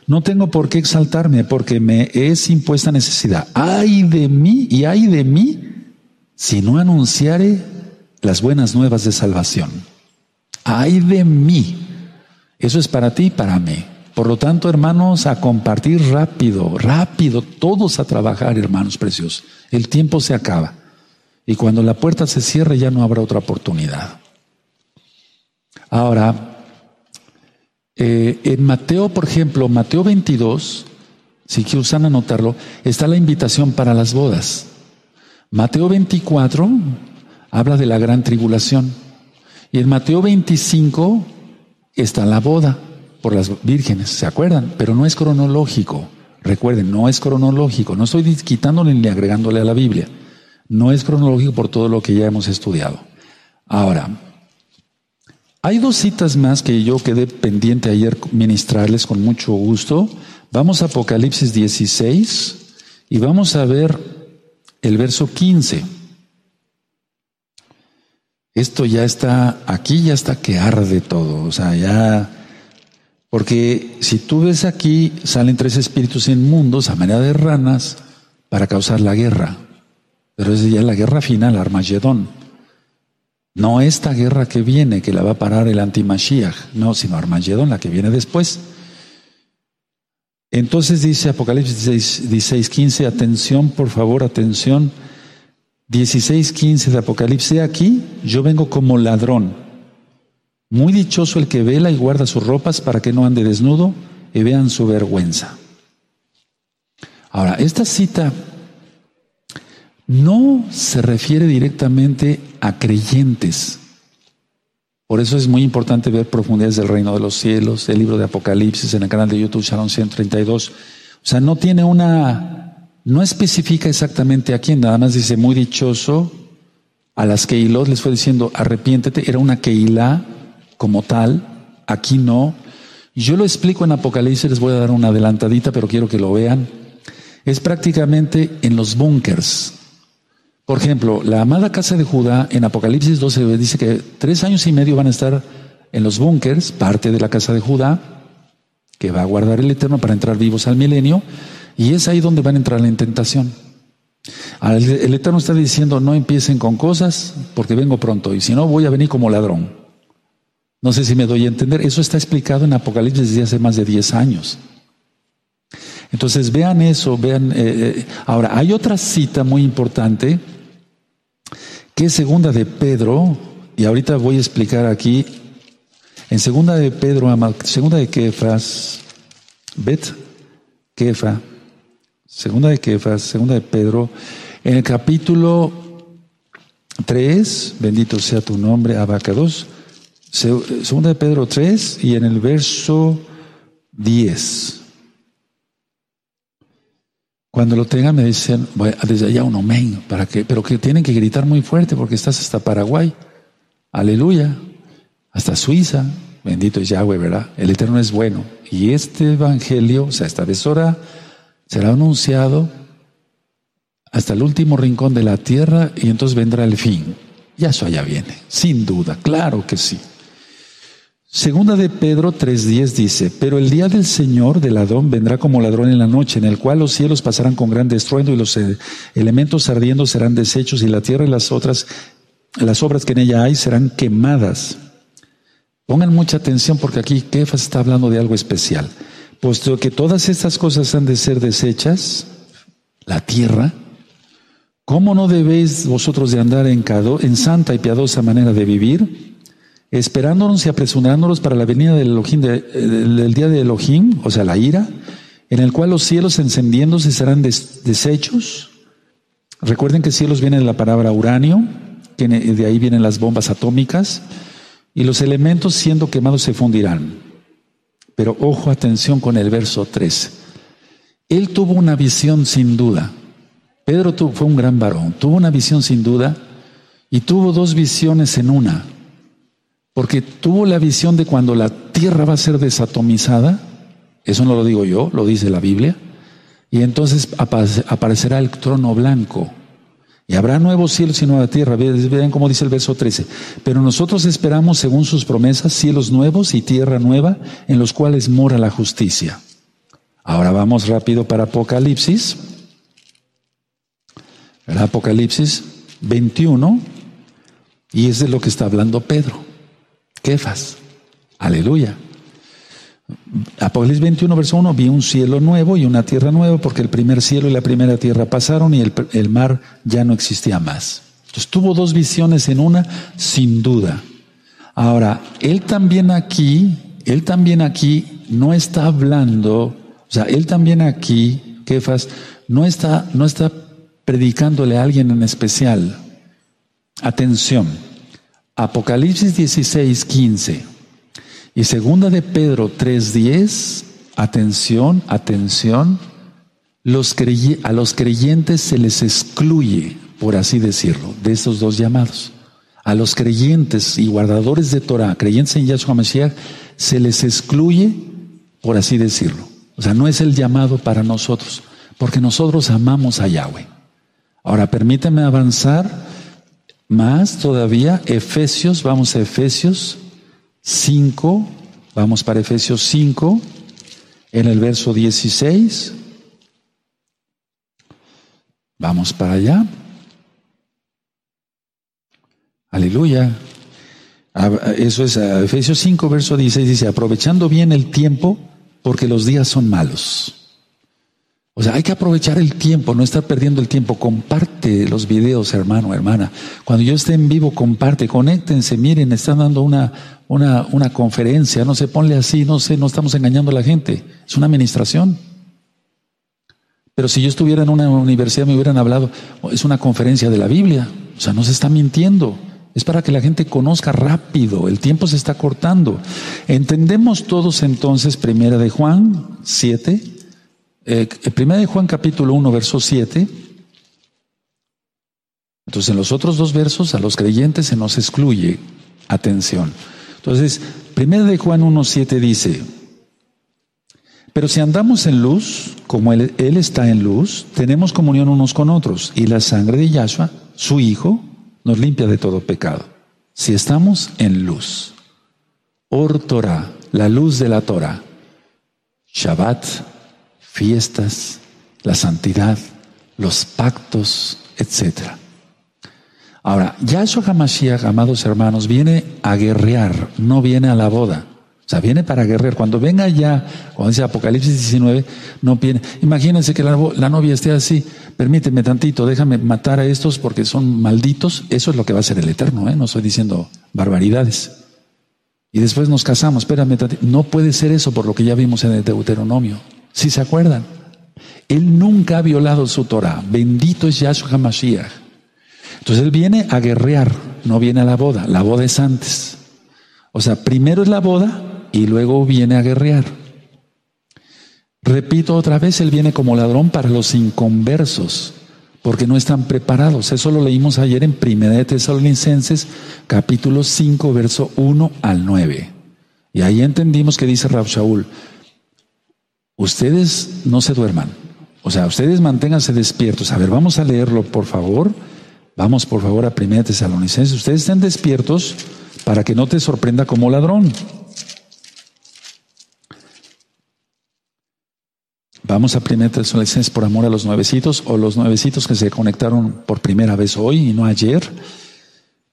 [0.10, 3.48] no tengo por qué exaltarme porque me es impuesta necesidad.
[3.54, 5.60] Ay de mí y ay de mí
[6.34, 7.64] si no anunciare
[8.22, 9.70] las buenas nuevas de salvación.
[10.64, 11.88] Ay de mí.
[12.58, 13.86] Eso es para ti y para mí.
[14.16, 19.44] Por lo tanto, hermanos, a compartir rápido, rápido, todos a trabajar, hermanos preciosos.
[19.70, 20.74] El tiempo se acaba.
[21.46, 24.20] Y cuando la puerta se cierre ya no habrá otra oportunidad.
[25.92, 26.49] Ahora,
[28.02, 30.86] eh, en Mateo, por ejemplo, Mateo 22,
[31.46, 34.68] si que usan anotarlo, está la invitación para las bodas.
[35.52, 36.70] Mateo 24
[37.52, 38.94] habla de la gran tribulación.
[39.74, 41.26] Y en Mateo 25
[41.94, 42.80] está la boda
[43.22, 44.74] por las vírgenes, ¿se acuerdan?
[44.78, 46.08] Pero no es cronológico.
[46.42, 47.98] Recuerden, no es cronológico.
[47.98, 50.08] No estoy quitándole ni agregándole a la Biblia.
[50.70, 53.02] No es cronológico por todo lo que ya hemos estudiado.
[53.68, 54.29] Ahora,
[55.62, 60.10] hay dos citas más que yo quedé pendiente ayer ministrarles con mucho gusto.
[60.52, 62.56] Vamos a Apocalipsis 16
[63.10, 64.00] y vamos a ver
[64.82, 65.84] el verso 15.
[68.56, 72.30] Esto ya está, aquí ya está que arde todo, o sea, ya
[73.30, 77.98] porque si tú ves aquí, salen tres espíritus inmundos a manera de ranas
[78.50, 79.58] para causar la guerra.
[80.36, 82.39] Pero es ya la guerra final, Armagedón.
[83.56, 87.70] No esta guerra que viene, que la va a parar el anti-Mashiach, no, sino Armagedón,
[87.70, 88.60] la que viene después.
[90.52, 91.86] Entonces dice Apocalipsis
[92.30, 94.92] 16, 15, atención, por favor, atención.
[95.88, 99.56] 16, 15 de Apocalipsis, aquí yo vengo como ladrón.
[100.70, 103.94] Muy dichoso el que vela y guarda sus ropas para que no ande desnudo
[104.34, 105.58] y vean su vergüenza.
[107.32, 108.32] Ahora, esta cita
[110.10, 113.78] no se refiere directamente a creyentes.
[115.06, 118.24] Por eso es muy importante ver profundidades del reino de los cielos, el libro de
[118.24, 120.70] Apocalipsis en el canal de YouTube Shalom 132.
[120.70, 120.74] O
[121.22, 126.32] sea, no tiene una, no especifica exactamente a quién, nada más dice muy dichoso.
[127.14, 130.26] A las Keilot les fue diciendo arrepiéntete, era una Keilah
[130.78, 131.46] como tal,
[131.86, 132.56] aquí no.
[133.14, 136.34] Yo lo explico en Apocalipsis, les voy a dar una adelantadita, pero quiero que lo
[136.34, 136.68] vean.
[137.46, 139.76] Es prácticamente en los búnkers.
[140.70, 144.72] Por ejemplo, la amada casa de Judá en Apocalipsis 12 dice que tres años y
[144.72, 145.42] medio van a estar
[145.92, 148.00] en los búnkers, parte de la casa de Judá,
[149.00, 151.24] que va a guardar el Eterno para entrar vivos al milenio,
[151.76, 153.52] y es ahí donde van a entrar en tentación.
[154.62, 158.86] El Eterno está diciendo, no empiecen con cosas, porque vengo pronto, y si no, voy
[158.86, 159.74] a venir como ladrón.
[160.84, 161.82] No sé si me doy a entender.
[161.82, 164.60] Eso está explicado en Apocalipsis desde hace más de 10 años.
[166.12, 167.54] Entonces vean eso, vean.
[167.54, 170.40] Eh, eh, ahora, hay otra cita muy importante
[171.96, 173.38] que segunda de Pedro,
[173.76, 175.26] y ahorita voy a explicar aquí.
[176.30, 179.00] En segunda de Pedro, segunda de Kefas,
[179.76, 180.14] Bet
[180.96, 181.42] Kefa,
[182.28, 184.10] segunda de Kefa, segunda de Pedro,
[184.64, 185.72] en el capítulo
[187.06, 189.68] 3, bendito sea tu nombre, Abacados,
[190.32, 193.20] segunda de Pedro 3 y en el verso
[193.94, 194.79] 10.
[197.60, 198.70] Cuando lo tengan me dicen,
[199.06, 200.46] desde allá un amén, ¿para qué?
[200.46, 203.14] Pero que tienen que gritar muy fuerte porque estás hasta Paraguay.
[203.92, 204.56] Aleluya.
[205.34, 206.06] Hasta Suiza.
[206.42, 207.50] Bendito es Yahweh, ¿verdad?
[207.58, 208.46] El Eterno es bueno.
[208.72, 211.00] Y este Evangelio, o sea, esta besora,
[211.66, 212.70] será anunciado
[214.10, 217.14] hasta el último rincón de la tierra y entonces vendrá el fin.
[217.58, 220.00] Ya eso allá viene, sin duda, claro que sí.
[221.32, 225.92] Segunda de Pedro 3.10 dice, pero el día del Señor del Adón vendrá como ladrón
[225.92, 228.80] en la noche, en el cual los cielos pasarán con gran estruendo y los eh,
[229.14, 231.86] elementos ardiendo serán deshechos y la tierra y las otras,
[232.60, 234.80] las obras que en ella hay serán quemadas.
[235.86, 238.90] Pongan mucha atención porque aquí Kefas está hablando de algo especial.
[239.40, 242.26] Puesto que todas estas cosas han de ser deshechas,
[243.06, 243.72] la tierra,
[244.84, 249.30] ¿cómo no debéis vosotros de andar en santa y piadosa manera de vivir?
[249.92, 254.58] Esperándonos y apresurándonos para la venida del, Elohim, del día de Elohim, o sea, la
[254.58, 254.88] ira,
[255.50, 258.70] en el cual los cielos encendiéndose serán deshechos.
[259.62, 261.64] Recuerden que cielos viene de la palabra uranio,
[262.18, 264.22] que de ahí vienen las bombas atómicas,
[264.94, 267.14] y los elementos siendo quemados se fundirán.
[268.16, 270.32] Pero ojo, atención con el verso 3.
[271.30, 273.12] Él tuvo una visión sin duda.
[273.86, 276.38] Pedro fue un gran varón, tuvo una visión sin duda
[277.10, 278.86] y tuvo dos visiones en una
[280.00, 283.60] porque tuvo la visión de cuando la tierra va a ser desatomizada,
[284.24, 285.98] eso no lo digo yo, lo dice la Biblia,
[286.72, 289.52] y entonces aparecerá el trono blanco.
[290.26, 291.76] Y habrá nuevos cielos y nueva tierra.
[291.76, 293.26] Vean cómo dice el verso 13.
[293.62, 297.38] Pero nosotros esperamos, según sus promesas, cielos nuevos y tierra nueva
[297.68, 299.42] en los cuales mora la justicia.
[300.24, 302.38] Ahora vamos rápido para Apocalipsis.
[304.66, 305.62] Apocalipsis
[306.00, 306.80] 21.
[307.92, 309.49] Y es de lo que está hablando Pedro.
[310.30, 310.78] Kefas.
[311.40, 311.96] Aleluya.
[313.60, 317.24] Apocalipsis 21, verso 1, vi un cielo nuevo y una tierra nueva porque el primer
[317.24, 321.02] cielo y la primera tierra pasaron y el, el mar ya no existía más.
[321.26, 322.86] Entonces tuvo dos visiones en una,
[323.18, 324.04] sin duda.
[324.76, 331.62] Ahora, él también aquí, él también aquí no está hablando, o sea, él también aquí,
[331.66, 332.08] Kefas,
[332.48, 333.52] no está, no está
[334.06, 335.98] predicándole a alguien en especial.
[337.02, 337.89] Atención.
[338.60, 340.66] Apocalipsis 16, 15
[341.56, 343.86] y segunda de Pedro 3, 10,
[344.18, 345.98] atención, atención,
[346.84, 352.34] a los creyentes se les excluye, por así decirlo, de esos dos llamados.
[352.84, 356.34] A los creyentes y guardadores de Torah, creyentes en Yahshua Mashiach,
[356.76, 357.94] se les excluye,
[358.62, 359.48] por así decirlo.
[359.78, 361.64] O sea, no es el llamado para nosotros,
[361.98, 363.68] porque nosotros amamos a Yahweh.
[364.44, 366.09] Ahora, permíteme avanzar
[366.90, 370.00] más todavía, Efesios, vamos a Efesios
[370.64, 371.48] 5,
[371.94, 373.40] vamos para Efesios 5,
[374.32, 375.94] en el verso 16.
[378.80, 379.66] Vamos para allá.
[382.72, 383.38] Aleluya.
[384.78, 388.40] Eso es Efesios 5, verso 16, dice, aprovechando bien el tiempo,
[388.82, 390.39] porque los días son malos.
[391.60, 394.00] O sea, hay que aprovechar el tiempo, no estar perdiendo el tiempo.
[394.00, 396.32] Comparte los videos, hermano, hermana.
[396.64, 399.92] Cuando yo esté en vivo, comparte, conéctense, miren, están dando una,
[400.30, 404.06] una, una conferencia, no sé, ponle así, no sé, no estamos engañando a la gente.
[404.26, 405.18] Es una administración.
[406.96, 409.12] Pero si yo estuviera en una universidad me hubieran hablado,
[409.52, 410.88] es una conferencia de la Biblia.
[411.18, 412.40] O sea, no se está mintiendo.
[412.74, 416.00] Es para que la gente conozca rápido, el tiempo se está cortando.
[416.48, 420.19] Entendemos todos entonces, primera de Juan 7,
[420.90, 423.28] eh, primera de Juan capítulo 1, verso 7.
[425.68, 428.58] Entonces en los otros dos versos a los creyentes se nos excluye.
[429.08, 429.72] Atención.
[430.18, 430.60] Entonces,
[430.96, 432.62] primera de Juan 1, 7 dice,
[434.34, 438.70] pero si andamos en luz, como él, él, está en luz, tenemos comunión unos con
[438.70, 441.24] otros, y la sangre de Yahshua, su Hijo,
[441.64, 442.86] nos limpia de todo pecado.
[443.34, 444.94] Si estamos en luz.
[445.90, 448.04] Or Torah, la luz de la Torah.
[449.12, 449.66] Shabbat,
[450.52, 451.40] fiestas,
[451.84, 452.58] la santidad,
[453.18, 455.12] los pactos, etc.
[456.44, 461.26] Ahora, Yahshua HaMashiach, amados hermanos, viene a guerrear, no viene a la boda.
[461.60, 462.56] O sea, viene para guerrear.
[462.56, 463.46] Cuando venga ya,
[463.76, 465.06] cuando dice Apocalipsis 19,
[465.44, 465.82] no viene.
[466.02, 467.86] Imagínense que la, novia esté así,
[468.18, 471.44] permíteme tantito, déjame matar a estos porque son malditos.
[471.52, 472.76] Eso es lo que va a ser el Eterno, ¿eh?
[472.76, 474.64] No estoy diciendo barbaridades.
[475.52, 476.44] y después nos casamos.
[476.44, 479.60] Espérame, no puede ser eso por lo que ya vimos en el Deuteronomio.
[480.00, 480.64] Si se acuerdan,
[481.50, 483.22] él nunca ha violado su Torah.
[483.30, 484.90] Bendito es Yahshua HaMashiach.
[485.80, 487.12] Entonces él viene a guerrear,
[487.44, 488.26] no viene a la boda.
[488.26, 489.40] La boda es antes.
[490.14, 493.04] O sea, primero es la boda y luego viene a guerrear.
[494.82, 498.36] Repito otra vez, él viene como ladrón para los inconversos,
[498.82, 500.14] porque no están preparados.
[500.14, 502.68] Eso lo leímos ayer en Primera de Tesalonicenses,
[503.06, 505.74] capítulo 5, verso 1 al 9.
[506.32, 508.06] Y ahí entendimos que dice Rab Shaul,
[509.60, 511.10] ustedes no se duerman,
[511.62, 513.32] o sea, ustedes manténganse despiertos.
[513.32, 514.92] A ver, vamos a leerlo, por favor.
[515.56, 517.36] Vamos, por favor, a Primera de Tesalonicenses.
[517.36, 518.56] Ustedes estén despiertos
[519.04, 520.72] para que no te sorprenda como ladrón.
[525.44, 529.64] Vamos a Primera Tesalonicenses por amor a los nuevecitos o los nuevecitos que se conectaron
[529.66, 531.30] por primera vez hoy y no ayer.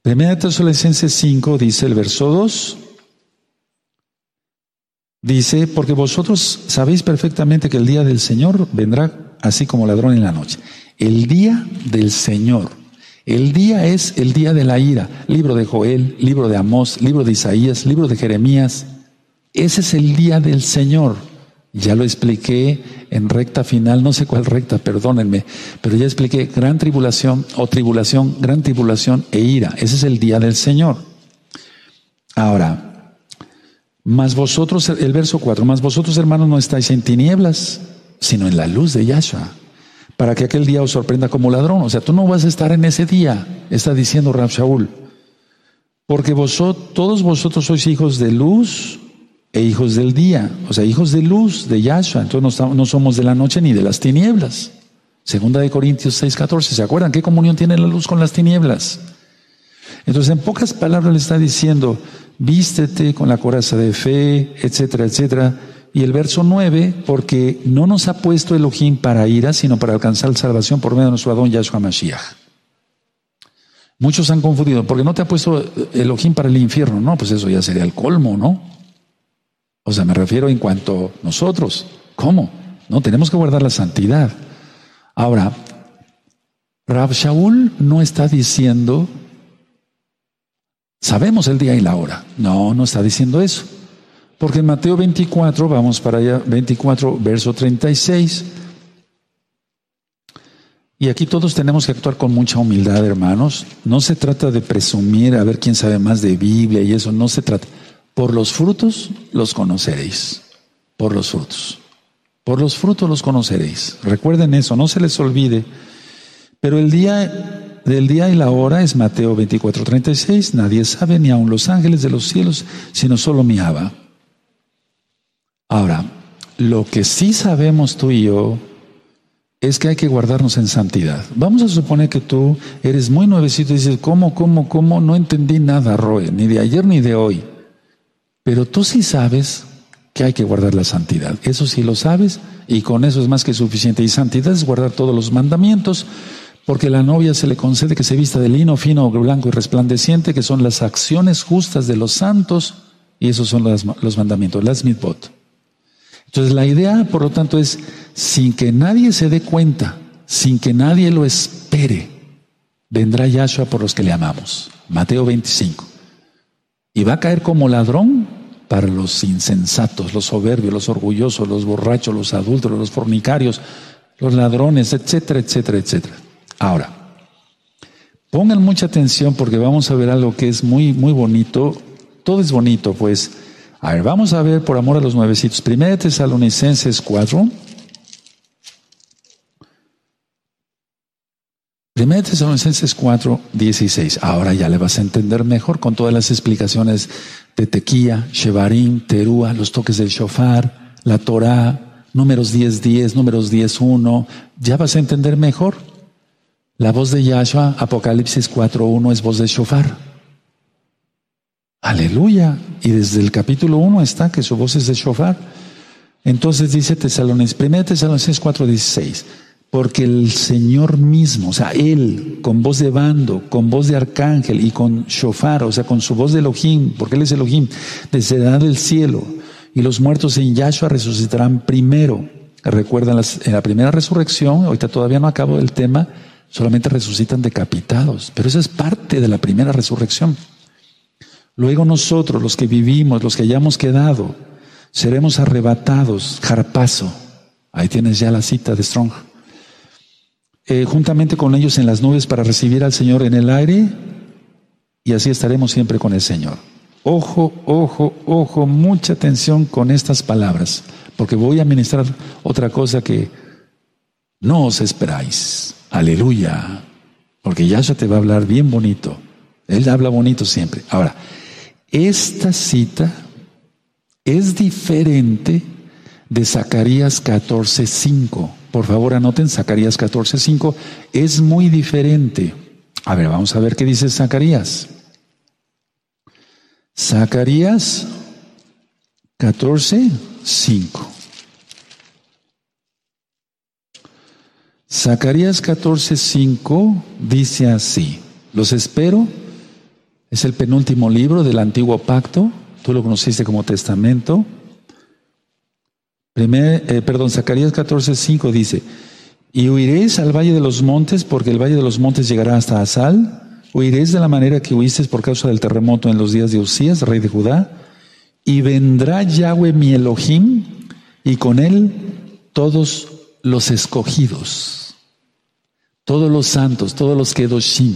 [0.02, 2.76] Primera Tesalonicenses 5 dice el verso 2.
[5.26, 10.22] Dice, porque vosotros sabéis perfectamente que el día del Señor vendrá así como ladrón en
[10.22, 10.60] la noche.
[10.98, 12.70] El día del Señor.
[13.24, 15.24] El día es el día de la ira.
[15.26, 18.86] Libro de Joel, libro de Amós, libro de Isaías, libro de Jeremías.
[19.52, 21.16] Ese es el día del Señor.
[21.72, 22.78] Ya lo expliqué
[23.10, 25.44] en recta final, no sé cuál recta, perdónenme,
[25.80, 29.74] pero ya expliqué gran tribulación o tribulación, gran tribulación e ira.
[29.76, 30.98] Ese es el día del Señor.
[32.36, 32.95] Ahora,
[34.06, 37.80] más vosotros, el verso 4, más vosotros hermanos no estáis en tinieblas,
[38.20, 39.48] sino en la luz de Yahshua,
[40.16, 41.82] para que aquel día os sorprenda como ladrón.
[41.82, 44.88] O sea, tú no vas a estar en ese día, está diciendo Rab Shaul.
[46.06, 49.00] Porque vosotros, todos vosotros sois hijos de luz
[49.52, 52.22] e hijos del día, o sea, hijos de luz, de Yahshua.
[52.22, 54.70] Entonces no, somos de la noche ni de las tinieblas.
[55.24, 56.76] Segunda de Corintios 6, 14.
[56.76, 59.00] ¿Se acuerdan qué comunión tiene la luz con las tinieblas?
[60.06, 61.98] Entonces, en pocas palabras le está diciendo,
[62.38, 65.60] vístete con la coraza de fe, etcétera, etcétera.
[65.92, 70.36] Y el verso 9, porque no nos ha puesto Elohim para ira, sino para alcanzar
[70.36, 72.20] salvación por medio de nuestro Adón Yahshua Mashiach.
[73.98, 75.64] Muchos han confundido, porque no te ha puesto
[75.94, 77.00] Elohim para el infierno.
[77.00, 78.60] No, pues eso ya sería el colmo, ¿no?
[79.84, 81.86] O sea, me refiero en cuanto a nosotros.
[82.14, 82.50] ¿Cómo?
[82.88, 84.30] No, tenemos que guardar la santidad.
[85.14, 85.52] Ahora,
[86.86, 89.08] Rab Shaul no está diciendo,
[91.00, 92.24] sabemos el día y la hora.
[92.38, 93.64] No, no está diciendo eso.
[94.38, 98.44] Porque en Mateo 24, vamos para allá, 24, verso 36.
[100.98, 103.66] Y aquí todos tenemos que actuar con mucha humildad, hermanos.
[103.84, 107.28] No se trata de presumir a ver quién sabe más de Biblia y eso, no
[107.28, 107.66] se trata.
[108.14, 110.42] Por los frutos los conoceréis.
[110.96, 111.78] Por los frutos.
[112.44, 113.98] Por los frutos los conoceréis.
[114.02, 115.64] Recuerden eso, no se les olvide.
[116.60, 120.54] Pero el día del día y la hora es Mateo 24, 36.
[120.54, 123.92] Nadie sabe, ni aun los ángeles de los cielos, sino solo mi Abba.
[125.68, 126.04] Ahora,
[126.58, 128.58] lo que sí sabemos tú y yo
[129.60, 131.24] es que hay que guardarnos en santidad.
[131.34, 135.00] Vamos a suponer que tú eres muy nuevecito y dices, ¿cómo, cómo, cómo?
[135.00, 137.42] No entendí nada, Roe, ni de ayer ni de hoy.
[138.42, 139.64] Pero tú sí sabes
[140.12, 141.36] que hay que guardar la santidad.
[141.42, 144.02] Eso sí lo sabes y con eso es más que suficiente.
[144.02, 146.06] Y santidad es guardar todos los mandamientos,
[146.66, 150.34] porque la novia se le concede que se vista de lino fino, blanco y resplandeciente,
[150.34, 152.74] que son las acciones justas de los santos,
[153.20, 155.30] y esos son los, mandamientos, las mitzvot.
[156.26, 157.78] Entonces la idea, por lo tanto, es
[158.14, 159.96] sin que nadie se dé cuenta,
[160.26, 162.10] sin que nadie lo espere,
[162.90, 164.68] vendrá Yahshua por los que le amamos.
[164.88, 165.86] Mateo 25.
[166.94, 168.26] Y va a caer como ladrón
[168.66, 173.60] para los insensatos, los soberbios, los orgullosos, los borrachos, los adultos, los fornicarios,
[174.18, 176.25] los ladrones, etcétera, etcétera, etcétera.
[176.58, 176.90] Ahora,
[178.30, 181.76] pongan mucha atención porque vamos a ver algo que es muy, muy bonito.
[182.24, 183.30] Todo es bonito, pues.
[183.80, 185.60] A ver, vamos a ver por amor a los nuevecitos.
[185.60, 187.48] Primera Tesalonicenses 4.
[191.92, 194.18] Primera Tesalonicenses 4, 16.
[194.22, 197.08] Ahora ya le vas a entender mejor con todas las explicaciones
[197.56, 203.80] de Tequía, Shevarim, Terúa, los toques del shofar, la Torah, números 10, 10, números 10,
[203.80, 204.26] 1.
[204.60, 205.76] Ya vas a entender mejor.
[206.78, 209.96] La voz de Yahshua, Apocalipsis 4, 1 es voz de shofar.
[211.80, 212.58] Aleluya.
[212.82, 215.38] Y desde el capítulo 1 está que su voz es de shofar.
[216.22, 219.26] Entonces dice Tesalonicenses, 1 Tesalonicenses 4, 16.
[219.70, 224.64] Porque el Señor mismo, o sea, Él, con voz de bando, con voz de arcángel
[224.64, 227.68] y con shofar, o sea, con su voz de Elohim, porque Él es Elohim,
[228.12, 229.24] descenderá del cielo
[229.74, 232.28] y los muertos en Yahshua resucitarán primero.
[232.62, 236.08] Recuerdan en la primera resurrección, ahorita todavía no acabo el tema,
[236.56, 240.34] solamente resucitan decapitados, pero eso es parte de la primera resurrección.
[241.54, 244.34] Luego nosotros, los que vivimos, los que hayamos quedado,
[244.90, 247.12] seremos arrebatados, jarpazo.
[247.72, 249.10] Ahí tienes ya la cita de Strong.
[250.64, 253.90] Eh, juntamente con ellos en las nubes para recibir al Señor en el aire
[255.04, 256.56] y así estaremos siempre con el Señor.
[257.02, 260.84] Ojo, ojo, ojo, mucha atención con estas palabras,
[261.16, 262.06] porque voy a ministrar
[262.42, 263.30] otra cosa que
[264.40, 265.75] no os esperáis.
[265.96, 266.82] Aleluya.
[267.40, 269.16] Porque Yahshua te va a hablar bien bonito.
[269.66, 270.82] Él habla bonito siempre.
[270.90, 271.16] Ahora,
[271.90, 273.10] esta cita
[274.22, 275.62] es diferente
[276.28, 278.50] de Zacarías 14:5.
[278.70, 280.74] Por favor, anoten Zacarías 14:5.
[281.14, 282.52] Es muy diferente.
[283.06, 284.88] A ver, vamos a ver qué dice Zacarías.
[286.94, 288.06] Zacarías
[289.38, 291.15] 14:5.
[294.90, 298.20] Zacarías 14:5 dice así:
[298.52, 299.26] Los espero.
[300.30, 302.50] Es el penúltimo libro del antiguo pacto.
[302.82, 304.44] Tú lo conociste como testamento.
[306.32, 308.82] Primer, eh, perdón, Zacarías 14:5 dice:
[309.52, 312.80] Y huiréis al valle de los montes, porque el valle de los montes llegará hasta
[312.80, 313.42] Asal.
[313.74, 317.02] Huiréis de la manera que huiste por causa del terremoto en los días de Usías,
[317.02, 317.72] rey de Judá.
[318.44, 320.64] Y vendrá Yahweh mi Elohim,
[321.24, 321.92] y con él
[322.52, 323.15] todos
[323.46, 324.96] los escogidos,
[326.02, 327.94] todos los santos, todos los kedoshim.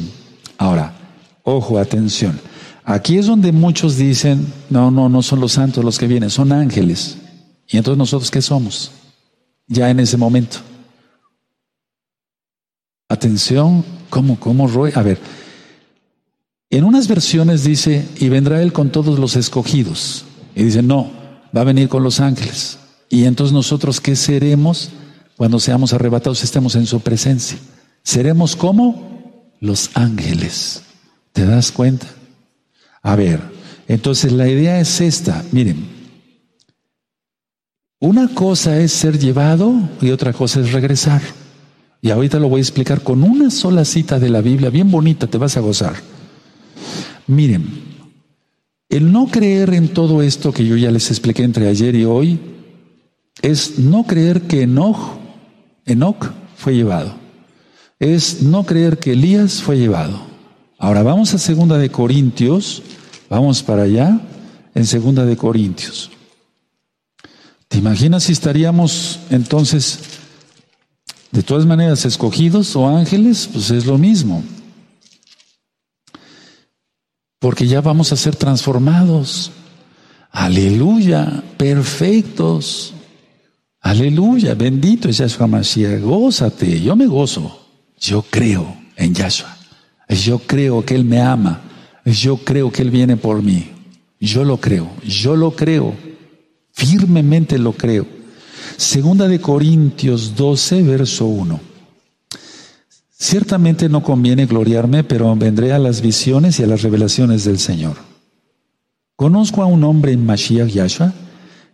[0.56, 0.94] Ahora,
[1.42, 2.40] ojo, atención.
[2.84, 6.52] Aquí es donde muchos dicen, no, no, no son los santos los que vienen, son
[6.52, 7.18] ángeles.
[7.66, 8.92] Y entonces nosotros, ¿qué somos?
[9.66, 10.58] Ya en ese momento.
[13.08, 14.92] Atención, ¿cómo, cómo, Roy?
[14.94, 15.18] A ver,
[16.70, 20.24] en unas versiones dice, y vendrá él con todos los escogidos.
[20.54, 21.10] Y dice, no,
[21.56, 22.78] va a venir con los ángeles.
[23.08, 24.90] Y entonces nosotros, ¿qué seremos?
[25.40, 27.56] Cuando seamos arrebatados, estemos en su presencia.
[28.02, 30.82] Seremos como los ángeles.
[31.32, 32.06] ¿Te das cuenta?
[33.00, 33.40] A ver,
[33.88, 35.42] entonces la idea es esta.
[35.50, 35.88] Miren,
[38.00, 39.72] una cosa es ser llevado
[40.02, 41.22] y otra cosa es regresar.
[42.02, 45.26] Y ahorita lo voy a explicar con una sola cita de la Biblia, bien bonita,
[45.26, 45.94] te vas a gozar.
[47.26, 47.64] Miren,
[48.90, 52.38] el no creer en todo esto que yo ya les expliqué entre ayer y hoy
[53.40, 55.19] es no creer que Enoch
[55.86, 57.14] Enoch fue llevado.
[57.98, 60.20] Es no creer que Elías fue llevado.
[60.78, 62.82] Ahora vamos a segunda de Corintios,
[63.28, 64.18] vamos para allá,
[64.74, 66.10] en segunda de Corintios.
[67.68, 70.00] ¿Te imaginas si estaríamos entonces
[71.30, 73.48] de todas maneras escogidos o ángeles?
[73.52, 74.42] Pues es lo mismo.
[77.38, 79.52] Porque ya vamos a ser transformados.
[80.30, 82.94] Aleluya, perfectos.
[83.80, 87.66] Aleluya, bendito es Yahshua Mashiach, gózate, yo me gozo,
[87.98, 89.56] yo creo en Yahshua,
[90.08, 91.62] yo creo que Él me ama,
[92.04, 93.70] yo creo que Él viene por mí,
[94.20, 95.94] yo lo creo, yo lo creo,
[96.72, 98.06] firmemente lo creo.
[98.76, 101.60] Segunda de Corintios 12, verso 1.
[103.10, 107.96] Ciertamente no conviene gloriarme, pero vendré a las visiones y a las revelaciones del Señor.
[109.16, 111.12] Conozco a un hombre en Mashiach Yahshua,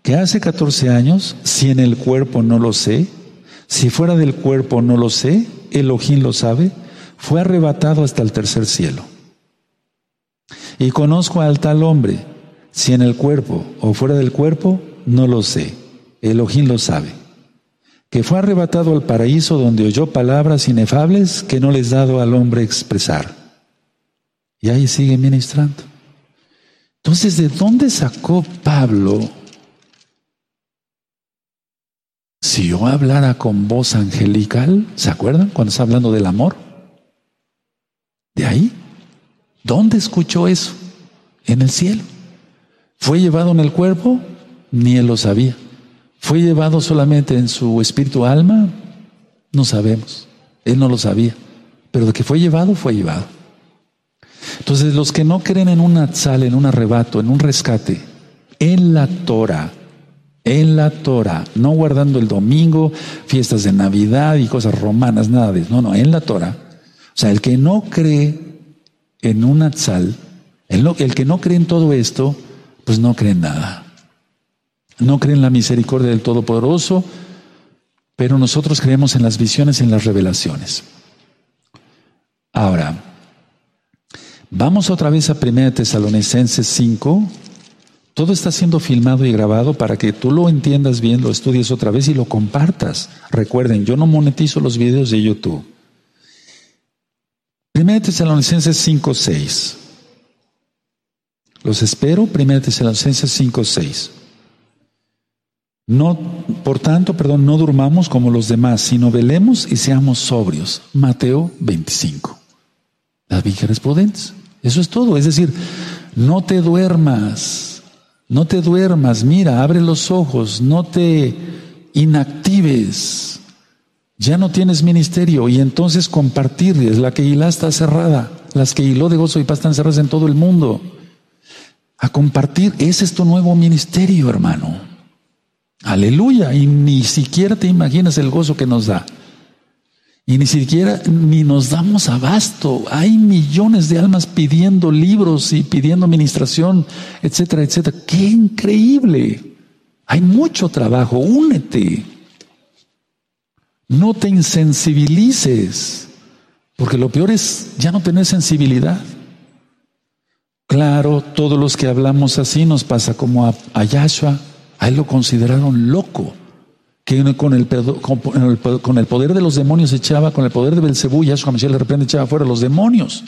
[0.07, 3.09] que hace 14 años, si en el cuerpo no lo sé,
[3.67, 6.71] si fuera del cuerpo no lo sé, Elohim lo sabe,
[7.17, 9.03] fue arrebatado hasta el tercer cielo.
[10.79, 12.25] Y conozco al tal hombre,
[12.71, 15.75] si en el cuerpo o fuera del cuerpo, no lo sé,
[16.23, 17.11] Elohim lo sabe,
[18.09, 22.63] que fue arrebatado al paraíso donde oyó palabras inefables que no les dado al hombre
[22.63, 23.35] expresar.
[24.61, 25.83] Y ahí sigue ministrando.
[27.03, 29.29] Entonces, ¿de dónde sacó Pablo
[32.57, 36.57] Si yo hablara con voz angelical, ¿se acuerdan cuando está hablando del amor?
[38.35, 38.73] De ahí.
[39.63, 40.73] ¿Dónde escuchó eso?
[41.45, 42.03] En el cielo.
[42.97, 44.21] ¿Fue llevado en el cuerpo?
[44.71, 45.55] Ni él lo sabía.
[46.19, 48.71] ¿Fue llevado solamente en su espíritu alma?
[49.53, 50.27] No sabemos.
[50.65, 51.35] Él no lo sabía.
[51.91, 53.27] Pero de que fue llevado, fue llevado.
[54.61, 58.01] Entonces, los que no creen en un atzal, en un arrebato, en un rescate,
[58.59, 59.71] en la Torah,
[60.47, 62.93] en la Torah, no guardando el domingo,
[63.27, 65.75] fiestas de Navidad y cosas romanas, nada de eso.
[65.75, 66.57] No, no, en la Torah.
[67.09, 68.39] O sea, el que no cree
[69.23, 70.15] en un atzal,
[70.69, 72.37] el, que no cree en todo esto,
[72.85, 73.87] pues no cree en nada.
[75.01, 77.03] No cree en la misericordia del Todopoderoso,
[78.15, 80.85] pero nosotros creemos en las visiones, en las revelaciones.
[82.53, 83.03] Ahora,
[84.49, 87.29] vamos otra vez a 1 Tesalonicenses 5,
[88.17, 91.91] todo está siendo filmado y grabado para que tú lo entiendas bien, lo estudies otra
[91.91, 93.11] vez y lo compartas.
[93.31, 95.63] Recuerden, yo no monetizo los videos de YouTube.
[97.73, 99.77] Primera Tesalonicenses 5, 6.
[101.63, 104.11] Los espero, 1 Tesalonicenses 5, 6.
[105.87, 106.19] No,
[106.65, 110.81] por tanto, perdón, no durmamos como los demás, sino velemos y seamos sobrios.
[110.95, 112.41] Mateo 25.
[113.29, 114.33] Las vírgenes prudentes.
[114.63, 115.19] Eso es todo.
[115.19, 115.53] Es decir,
[116.15, 117.66] no te duermas,
[118.29, 121.35] no te duermas, mira, abre los ojos, no te
[121.93, 123.41] inactives.
[124.19, 126.99] Ya no tienes ministerio y entonces compartirles.
[126.99, 128.31] La que hilá está cerrada.
[128.55, 130.81] Las que hiló de gozo y paz están cerradas en todo el mundo.
[131.99, 134.81] A compartir, ese es tu nuevo ministerio, hermano.
[135.85, 136.55] Aleluya.
[136.55, 139.05] Y ni siquiera te imaginas el gozo que nos da.
[140.29, 142.85] Y ni siquiera ni nos damos abasto.
[142.91, 146.85] Hay millones de almas pidiendo libros y pidiendo administración,
[147.23, 147.97] etcétera, etcétera.
[148.05, 149.55] ¡Qué increíble!
[150.05, 151.19] Hay mucho trabajo.
[151.19, 152.05] Únete.
[153.87, 156.09] No te insensibilices.
[156.75, 159.01] Porque lo peor es ya no tener sensibilidad.
[160.67, 164.41] Claro, todos los que hablamos así nos pasa como a, a Yahshua.
[164.81, 166.35] A él lo consideraron loco
[167.07, 171.23] que con el, con el, poder de los demonios echaba, con el poder de Belcebú,
[171.23, 173.23] Yahshua Mashiach de repente echaba fuera los demonios.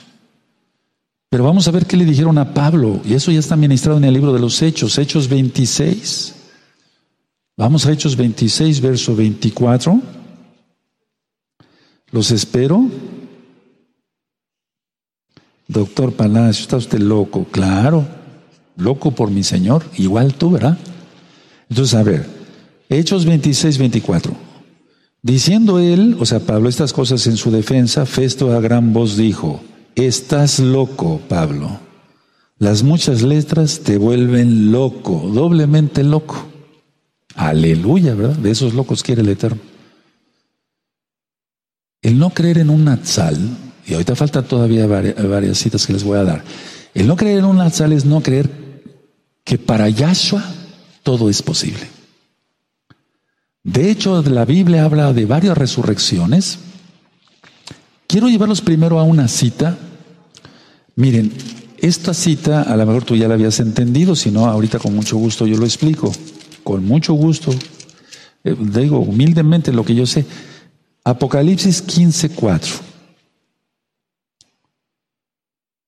[1.31, 4.03] Pero vamos a ver qué le dijeron a Pablo, y eso ya está ministrado en
[4.03, 6.35] el libro de los Hechos, Hechos 26.
[7.57, 10.03] Vamos a Hechos 26, verso 24.
[12.11, 12.85] Los espero.
[15.69, 18.05] Doctor Palacio, está usted loco, claro,
[18.77, 20.79] loco por mi Señor, igual tú, ¿verdad?
[21.69, 22.38] Entonces, a ver,
[22.89, 24.35] Hechos 26, 24.
[25.21, 29.61] Diciendo él, o sea, Pablo, estas cosas en su defensa, Festo a gran voz dijo,
[29.95, 31.81] estás loco, Pablo.
[32.59, 36.47] Las muchas letras te vuelven loco, doblemente loco.
[37.35, 38.37] Aleluya, ¿verdad?
[38.37, 39.61] De esos locos quiere el Eterno.
[42.01, 43.37] El no creer en un Natsal,
[43.87, 46.45] y ahorita faltan todavía varias, citas que les voy a dar.
[46.95, 48.51] El no creer en un Natsal es no creer
[49.45, 50.43] que para Yahshua
[51.03, 51.98] todo es posible.
[53.69, 56.59] De hecho, la Biblia habla de varias resurrecciones.
[58.07, 59.77] Quiero llevarlos primero a una cita.
[60.97, 61.31] Miren,
[61.77, 65.19] esta cita a lo mejor tú ya la habías entendido, si no, ahorita con mucho
[65.19, 66.11] gusto yo lo explico.
[66.65, 67.55] Con mucho gusto.
[68.43, 70.25] Eh, digo humildemente lo que yo sé.
[71.05, 72.81] Apocalipsis 15:4.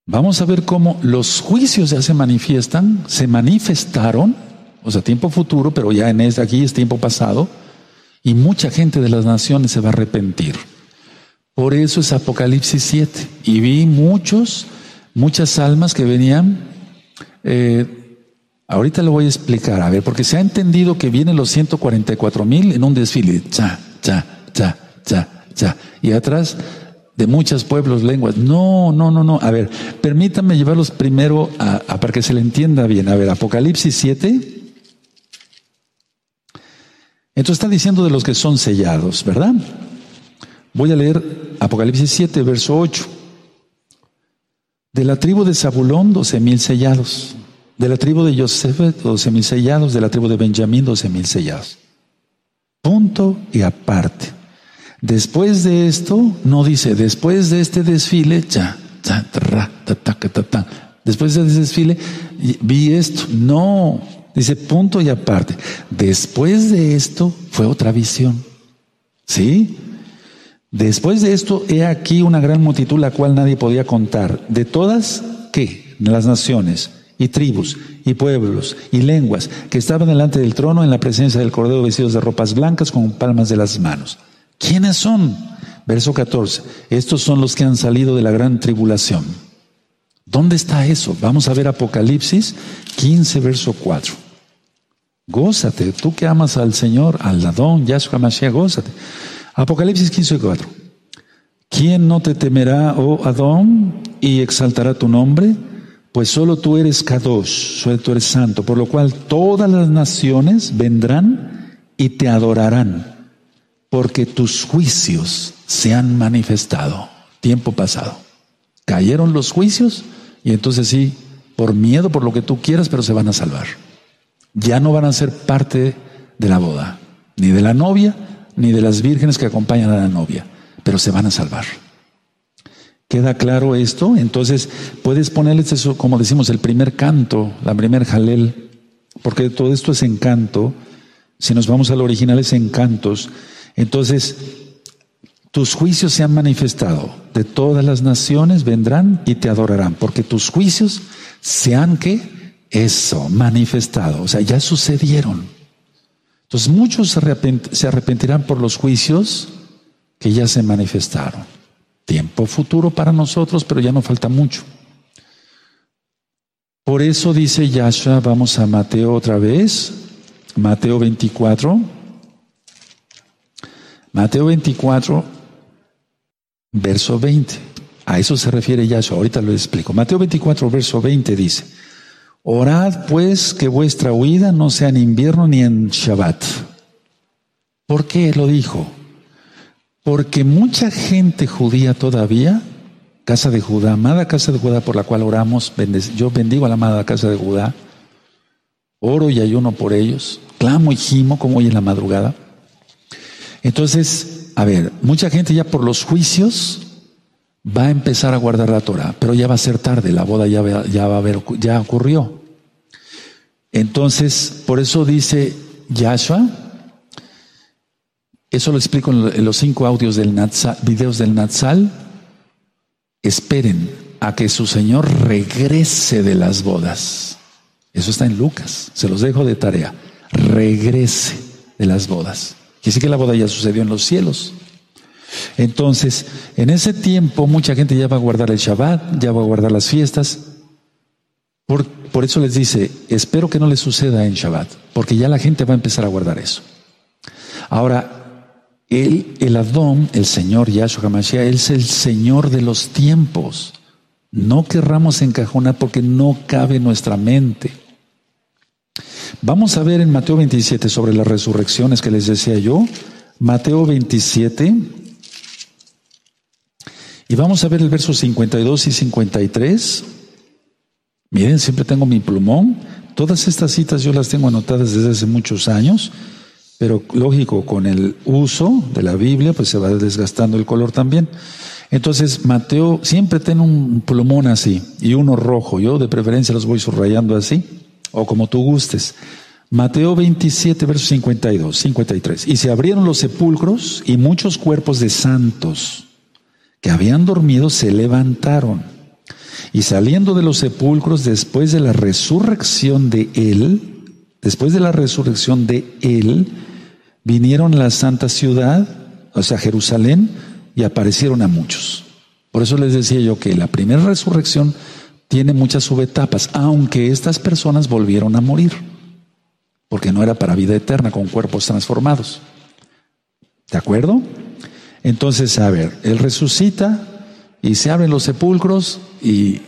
[0.05, 4.37] Vamos a ver cómo los juicios ya se manifiestan, se manifestaron,
[4.83, 7.49] o sea, tiempo futuro, pero ya en este, aquí es tiempo pasado
[8.23, 10.57] y mucha gente de las naciones se va a arrepentir.
[11.55, 13.27] Por eso es Apocalipsis 7.
[13.45, 14.67] Y vi muchos,
[15.15, 16.59] muchas almas que venían.
[17.45, 17.87] Eh,
[18.69, 22.45] ahorita lo voy a explicar, a ver, porque se ha entendido que vienen los 144
[22.45, 23.43] mil en un desfile.
[23.51, 25.77] Cha, cha, cha, cha, cha.
[26.03, 26.57] Y atrás
[27.17, 28.37] de muchos pueblos, lenguas.
[28.37, 29.39] No, no, no, no.
[29.43, 29.69] A ver,
[30.01, 31.51] permítanme llevarlos primero
[31.87, 33.09] para que se le entienda bien.
[33.09, 34.60] A ver, Apocalipsis 7.
[37.35, 39.55] Entonces está diciendo de los que son sellados, ¿verdad?
[40.73, 43.07] Voy a leer Apocalipsis 7, verso 8.
[44.93, 47.37] De la tribu de Zabulón, doce mil sellados.
[47.79, 49.93] De la tribu de Joseph, doce mil sellados.
[49.93, 51.79] De la tribu de Benjamín, doce mil sellados.
[52.83, 54.27] Punto y aparte.
[55.01, 59.25] Después de esto, no dice, después de este desfile, ya, ya,
[61.05, 61.97] después de ese desfile,
[62.61, 63.23] vi esto.
[63.33, 64.01] No,
[64.41, 65.55] Dice punto y aparte.
[65.91, 68.43] Después de esto fue otra visión.
[69.27, 69.77] ¿Sí?
[70.71, 74.41] Después de esto, he aquí una gran multitud la cual nadie podía contar.
[74.49, 75.23] De todas,
[75.53, 75.95] ¿qué?
[75.99, 76.89] Las naciones
[77.19, 77.77] y tribus
[78.07, 82.15] y pueblos y lenguas que estaban delante del trono en la presencia del Cordero vestidos
[82.15, 84.19] de ropas blancas con palmas de las manos.
[84.57, 85.37] ¿Quiénes son?
[85.85, 86.63] Verso 14.
[86.89, 89.23] Estos son los que han salido de la gran tribulación.
[90.25, 91.15] ¿Dónde está eso?
[91.21, 92.55] Vamos a ver Apocalipsis
[92.97, 94.30] 15, verso 4.
[95.31, 98.91] Gózate, tú que amas al Señor, al Adón, Yahshua Mashiach, gózate.
[99.55, 100.69] Apocalipsis 15, 4.
[101.69, 105.55] ¿Quién no te temerá, oh Adón, y exaltará tu nombre?
[106.11, 110.77] Pues solo tú eres Kadosh, solo tú eres santo, por lo cual todas las naciones
[110.77, 113.31] vendrán y te adorarán,
[113.89, 117.09] porque tus juicios se han manifestado.
[117.41, 118.19] Tiempo pasado.
[118.85, 120.03] Cayeron los juicios
[120.43, 121.15] y entonces sí,
[121.55, 123.67] por miedo, por lo que tú quieras, pero se van a salvar.
[124.55, 125.95] Ya no van a ser parte
[126.39, 126.99] de la boda,
[127.37, 128.15] ni de la novia,
[128.57, 130.45] ni de las vírgenes que acompañan a la novia,
[130.83, 131.65] pero se van a salvar.
[133.09, 134.17] ¿Queda claro esto?
[134.17, 134.69] Entonces
[135.03, 138.71] puedes ponerles eso, como decimos, el primer canto, la primer jalel,
[139.23, 140.73] porque todo esto es encanto.
[141.39, 143.31] Si nos vamos al original es encantos.
[143.75, 144.37] Entonces,
[145.51, 147.13] tus juicios se han manifestado.
[147.35, 151.03] De todas las naciones vendrán y te adorarán, porque tus juicios
[151.41, 152.40] se han que
[152.71, 154.23] eso, manifestado.
[154.23, 155.47] O sea, ya sucedieron.
[156.43, 157.17] Entonces muchos
[157.73, 159.49] se arrepentirán por los juicios
[160.19, 161.45] que ya se manifestaron.
[162.05, 164.63] Tiempo futuro para nosotros, pero ya no falta mucho.
[166.85, 169.93] Por eso dice Yahshua, vamos a Mateo otra vez,
[170.57, 171.81] Mateo 24.
[174.13, 175.25] Mateo 24,
[176.73, 177.55] verso 20.
[178.07, 179.93] A eso se refiere Yahshua, ahorita lo explico.
[179.93, 181.65] Mateo 24, verso 20 dice,
[182.43, 186.43] Orad pues que vuestra huida no sea en invierno ni en Shabbat.
[187.87, 188.87] ¿Por qué lo dijo?
[190.03, 192.63] Porque mucha gente judía todavía,
[193.25, 195.73] casa de Judá, amada casa de Judá por la cual oramos,
[196.17, 197.75] yo bendigo a la amada casa de Judá,
[199.01, 202.35] oro y ayuno por ellos, clamo y gimo como hoy en la madrugada.
[203.63, 206.90] Entonces, a ver, mucha gente ya por los juicios
[207.77, 210.47] va a empezar a guardar la Torah, pero ya va a ser tarde, la boda
[210.47, 212.41] ya, ya va a haber, ya ocurrió.
[213.73, 215.55] Entonces, por eso dice
[215.89, 216.49] Yahshua,
[218.51, 220.35] eso lo explico en los cinco audios del
[220.83, 221.91] videos del Natsal,
[223.23, 227.39] esperen a que su Señor regrese de las bodas.
[227.93, 229.95] Eso está en Lucas, se los dejo de tarea.
[230.33, 231.37] Regrese
[231.79, 232.55] de las bodas.
[232.83, 234.53] Quiere decir que la boda ya sucedió en los cielos.
[235.57, 236.27] Entonces,
[236.57, 239.73] en ese tiempo mucha gente ya va a guardar el Shabbat, ya va a guardar
[239.73, 240.39] las fiestas.
[241.67, 245.39] Por, por eso les dice, espero que no les suceda en Shabbat, porque ya la
[245.39, 246.63] gente va a empezar a guardar eso.
[247.69, 248.21] Ahora,
[248.89, 253.75] él, el Adón, el Señor Yahshua HaMashiach, Él es el Señor de los tiempos.
[254.33, 257.73] No querramos encajonar porque no cabe en nuestra mente.
[259.43, 262.85] Vamos a ver en Mateo 27 sobre las resurrecciones que les decía yo.
[263.39, 264.75] Mateo 27,
[267.31, 270.05] y vamos a ver el verso 52 y 53.
[271.31, 272.77] Miren, siempre tengo mi plumón.
[273.15, 276.11] Todas estas citas yo las tengo anotadas desde hace muchos años,
[276.77, 281.29] pero lógico, con el uso de la Biblia, pues se va desgastando el color también.
[281.93, 285.79] Entonces, Mateo, siempre tengo un plumón así y uno rojo.
[285.79, 287.63] Yo de preferencia los voy subrayando así,
[288.11, 289.15] o como tú gustes.
[289.71, 292.49] Mateo 27, verso 52, 53.
[292.49, 296.09] Y se abrieron los sepulcros y muchos cuerpos de santos
[296.81, 298.83] que habían dormido se levantaron
[299.73, 304.05] y saliendo de los sepulcros después de la resurrección de Él,
[304.43, 306.49] después de la resurrección de Él,
[307.25, 308.89] vinieron a la santa ciudad,
[309.35, 310.31] o sea, Jerusalén,
[310.75, 312.05] y aparecieron a muchos.
[312.51, 314.75] Por eso les decía yo que la primera resurrección
[315.29, 318.73] tiene muchas subetapas, aunque estas personas volvieron a morir,
[319.89, 322.41] porque no era para vida eterna con cuerpos transformados.
[323.71, 324.21] ¿De acuerdo?
[325.03, 327.07] Entonces, a ver, Él resucita
[327.63, 329.61] y se abren los sepulcros y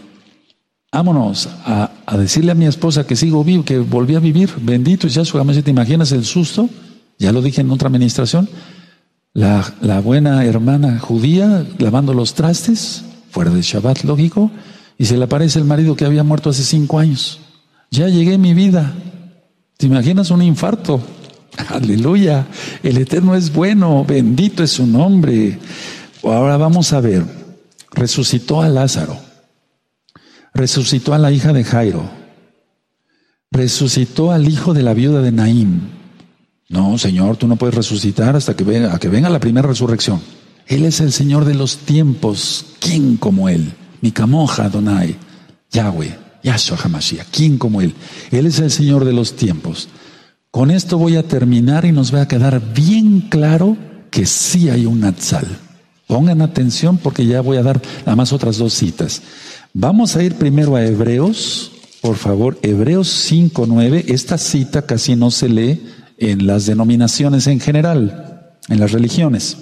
[0.93, 5.25] vámonos a, decirle a mi esposa que sigo vivo, que volví a vivir, bendito ya
[5.25, 6.69] su ¿te imaginas el susto?
[7.19, 8.49] Ya lo dije en otra administración.
[9.35, 14.51] La, la buena hermana judía lavando los trastes, fuera de Shabbat, lógico,
[14.99, 17.41] y se le aparece el marido que había muerto hace cinco años.
[17.91, 18.93] Ya llegué mi vida.
[19.79, 21.01] ¿Te imaginas un infarto?
[21.69, 22.47] Aleluya.
[22.83, 24.05] El Eterno es bueno.
[24.05, 25.59] Bendito es su nombre.
[26.23, 27.25] Ahora vamos a ver.
[27.93, 29.19] Resucitó a Lázaro.
[30.55, 32.11] Resucitó a la hija de Jairo.
[33.51, 35.81] Resucitó al hijo de la viuda de Naim.
[36.69, 40.21] No, Señor, tú no puedes resucitar hasta que venga, la primera resurrección.
[40.67, 42.65] Él es el Señor de los tiempos.
[42.81, 43.73] ¿Quién como Él?
[44.01, 45.17] Mikamoja Donai.
[45.71, 46.19] Yahweh.
[46.43, 47.27] Yahshua HaMashiach.
[47.31, 47.95] ¿Quién como Él?
[48.31, 49.89] Él es el Señor de los tiempos.
[50.53, 53.75] Con esto voy a terminar y nos va a quedar bien claro
[54.11, 55.47] que sí hay un Natsal.
[56.07, 59.23] Pongan atención porque ya voy a dar nada más otras dos citas.
[59.73, 61.73] Vamos a ir primero a Hebreos,
[62.03, 64.05] por favor, Hebreos 5.9.
[64.09, 65.87] Esta cita casi no se lee
[66.19, 69.57] en las denominaciones en general, en las religiones.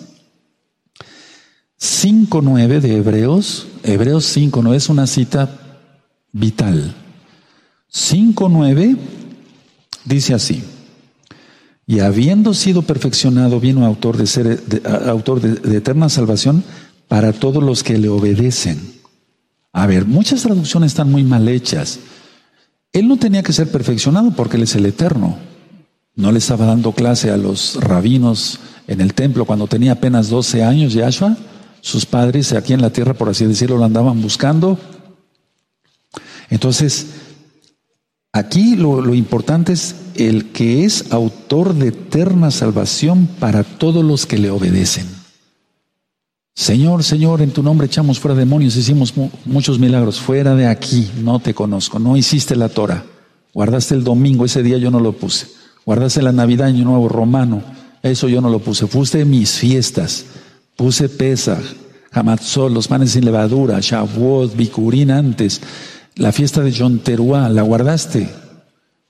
[1.79, 5.57] 5.9 de Hebreos, Hebreos 5.9 es una cita
[6.33, 6.97] vital.
[7.93, 8.97] 5.9
[10.05, 10.65] dice así
[11.91, 14.62] y habiendo sido perfeccionado, vino autor de ser
[15.09, 16.62] autor de, eterna salvación
[17.09, 18.79] para todos los que le obedecen.
[19.73, 21.99] A ver, muchas traducciones están muy mal hechas.
[22.93, 25.37] Él no tenía que ser perfeccionado porque Él es el eterno.
[26.15, 30.62] No le estaba dando clase a los rabinos en el templo cuando tenía apenas 12
[30.62, 31.37] años, Yahshua.
[31.81, 34.79] Sus padres aquí en la tierra, por así decirlo, lo andaban buscando.
[36.51, 37.09] Entonces,
[38.33, 44.38] Aquí lo, importante es el que es autor de eterna salvación para todos los que
[44.38, 45.06] le obedecen.
[46.55, 49.14] Señor, Señor, en tu nombre echamos fuera demonios, hicimos
[49.47, 50.20] muchos milagros.
[50.20, 53.05] Fuera de aquí, no te conozco, no hiciste la Torah.
[53.55, 55.47] Guardaste el domingo, ese día yo no lo puse.
[55.86, 57.62] Guardaste la Navidad, Año Nuevo Romano,
[58.02, 58.86] eso yo no lo puse.
[58.86, 60.26] Fuiste mis fiestas.
[60.76, 61.62] Puse Pesach,
[62.12, 65.60] Hamatzot, los panes sin levadura, Shavuot, Bikurín antes.
[66.16, 68.40] La fiesta de John Teruá, la guardaste.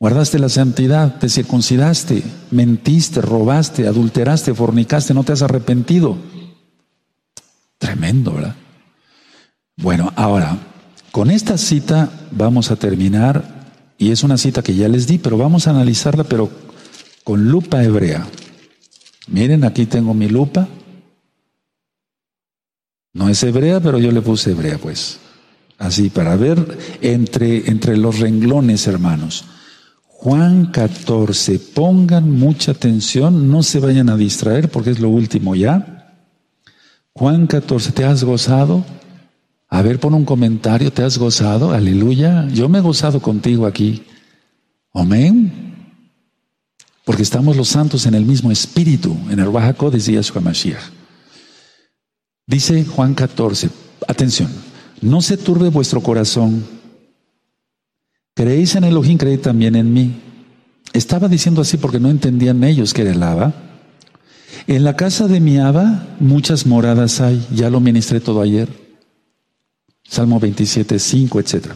[0.01, 6.16] Guardaste la santidad, te circuncidaste, mentiste, robaste, adulteraste, fornicaste, no te has arrepentido.
[7.77, 8.56] Tremendo, ¿verdad?
[9.77, 10.56] Bueno, ahora,
[11.12, 15.36] con esta cita vamos a terminar, y es una cita que ya les di, pero
[15.36, 16.48] vamos a analizarla, pero
[17.22, 18.27] con lupa hebrea.
[19.28, 20.66] Miren, aquí tengo mi lupa.
[23.12, 25.18] No es hebrea, pero yo le puse hebrea, pues.
[25.77, 29.44] Así, para ver entre, entre los renglones, hermanos.
[30.22, 36.14] Juan 14, pongan mucha atención, no se vayan a distraer porque es lo último ya.
[37.14, 38.84] Juan 14, ¿te has gozado?
[39.66, 41.72] A ver, pon un comentario, ¿te has gozado?
[41.72, 42.47] Aleluya.
[42.48, 44.02] Yo me he gozado contigo aquí.
[44.92, 45.97] Amén.
[47.06, 50.82] Porque estamos los santos en el mismo espíritu, en el Bajaco de Yahshua Mashiach.
[52.47, 53.70] Dice Juan 14,
[54.06, 54.51] atención,
[55.01, 56.80] no se turbe vuestro corazón.
[58.40, 60.14] Creéis en Elohim, creéis también en mí.
[60.94, 63.52] Estaba diciendo así porque no entendían ellos que era el Abba.
[64.66, 68.66] En la casa de mi Abba muchas moradas hay, ya lo ministré todo ayer.
[70.04, 71.66] Salmo 27, 5, etc.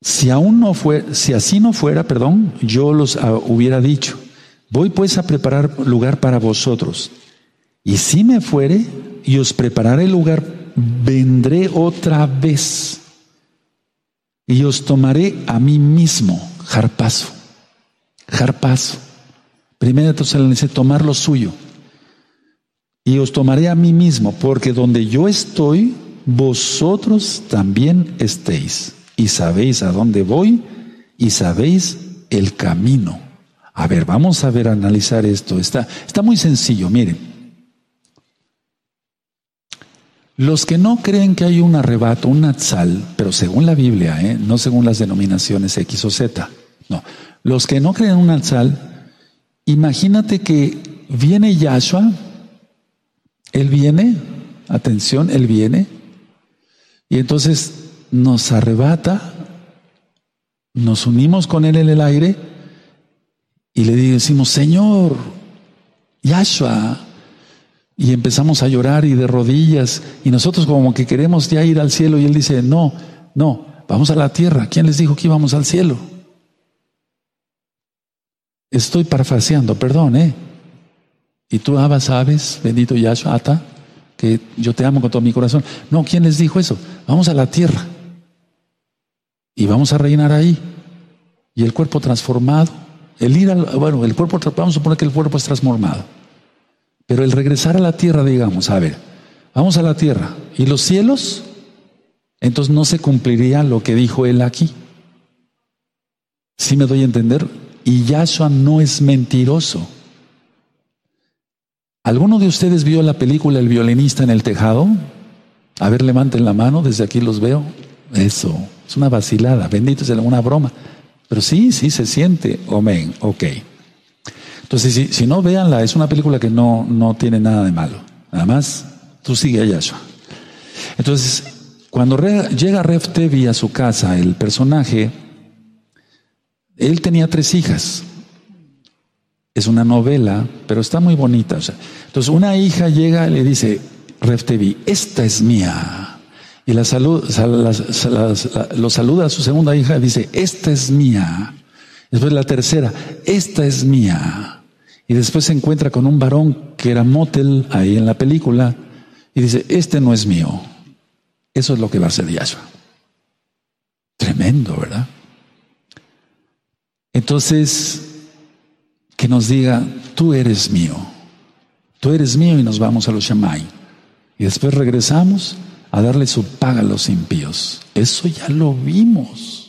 [0.00, 4.18] Si aún no fue, si así no fuera, perdón, yo los ah, hubiera dicho,
[4.70, 7.12] voy pues a preparar lugar para vosotros.
[7.84, 8.84] Y si me fuere
[9.22, 10.42] y os prepararé lugar,
[10.74, 13.03] vendré otra vez
[14.46, 17.28] y os tomaré a mí mismo, jarpazo,
[18.28, 18.98] jarpazo.
[19.78, 21.52] Primera dice tomar lo suyo.
[23.04, 25.94] Y os tomaré a mí mismo, porque donde yo estoy,
[26.24, 28.94] vosotros también estéis.
[29.16, 30.62] Y sabéis a dónde voy
[31.18, 31.98] y sabéis
[32.30, 33.20] el camino.
[33.74, 35.58] A ver, vamos a ver, analizar esto.
[35.58, 37.33] Está, está muy sencillo, miren.
[40.36, 44.36] Los que no creen que hay un arrebato, un natsal, pero según la Biblia, ¿eh?
[44.38, 46.50] no según las denominaciones X o Z,
[46.88, 47.04] no.
[47.44, 49.12] Los que no creen en un natsal,
[49.64, 52.10] imagínate que viene Yahshua,
[53.52, 54.16] Él viene,
[54.68, 55.86] atención, Él viene,
[57.08, 59.34] y entonces nos arrebata,
[60.72, 62.34] nos unimos con Él en el aire
[63.72, 65.16] y le decimos, Señor,
[66.22, 66.98] Yahshua,
[67.96, 71.90] y empezamos a llorar y de rodillas y nosotros como que queremos ya ir al
[71.90, 72.92] cielo y él dice, no,
[73.34, 74.66] no, vamos a la tierra.
[74.68, 75.96] ¿Quién les dijo que íbamos al cielo?
[78.70, 80.34] Estoy parafraseando, perdón, ¿eh?
[81.48, 83.62] Y tú, Abba, sabes, bendito Yahshua, Ata,
[84.16, 85.62] que yo te amo con todo mi corazón.
[85.90, 86.76] No, ¿quién les dijo eso?
[87.06, 87.86] Vamos a la tierra.
[89.54, 90.58] Y vamos a reinar ahí.
[91.54, 92.72] Y el cuerpo transformado,
[93.20, 96.02] el ir al, bueno, el cuerpo, vamos a suponer que el cuerpo es transformado.
[97.06, 98.96] Pero el regresar a la tierra, digamos, a ver,
[99.54, 100.34] vamos a la tierra.
[100.56, 101.44] ¿Y los cielos?
[102.40, 104.70] Entonces no se cumpliría lo que dijo él aquí.
[106.56, 107.46] ¿Sí me doy a entender?
[107.84, 109.86] Y Yahshua no es mentiroso.
[112.02, 114.86] ¿Alguno de ustedes vio la película El violinista en el tejado?
[115.80, 117.62] A ver, levanten la mano, desde aquí los veo.
[118.14, 118.56] Eso,
[118.86, 120.70] es una vacilada, bendito sea una broma.
[121.28, 122.60] Pero sí, sí se siente.
[122.70, 123.44] Amén, ok.
[124.74, 127.96] Entonces, si, no, véanla, es una película que no, no tiene nada de malo.
[128.32, 128.84] Nada más,
[129.22, 129.96] tú sigue a Yahshua.
[130.98, 131.44] Entonces,
[131.90, 132.18] cuando
[132.48, 135.12] llega Ref Tevi a su casa, el personaje,
[136.76, 138.02] él tenía tres hijas.
[139.54, 141.54] Es una novela, pero está muy bonita.
[142.06, 143.80] entonces, una hija llega y le dice,
[144.20, 146.18] Ref Tevi, esta es mía.
[146.66, 147.22] Y la salud,
[148.74, 151.54] lo saluda a su segunda hija y dice, esta es mía.
[152.10, 152.92] Después la tercera,
[153.24, 154.62] esta es mía.
[155.06, 158.74] Y después se encuentra con un varón que era motel ahí en la película
[159.34, 160.60] y dice, este no es mío.
[161.52, 162.62] Eso es lo que va a ser Yahshua.
[164.16, 165.06] Tremendo, ¿verdad?
[167.12, 168.14] Entonces,
[169.16, 170.96] que nos diga, tú eres mío.
[172.00, 173.62] Tú eres mío y nos vamos a los Shammai.
[174.38, 175.56] Y después regresamos
[175.90, 177.82] a darle su paga a los impíos.
[177.94, 179.63] Eso ya lo vimos.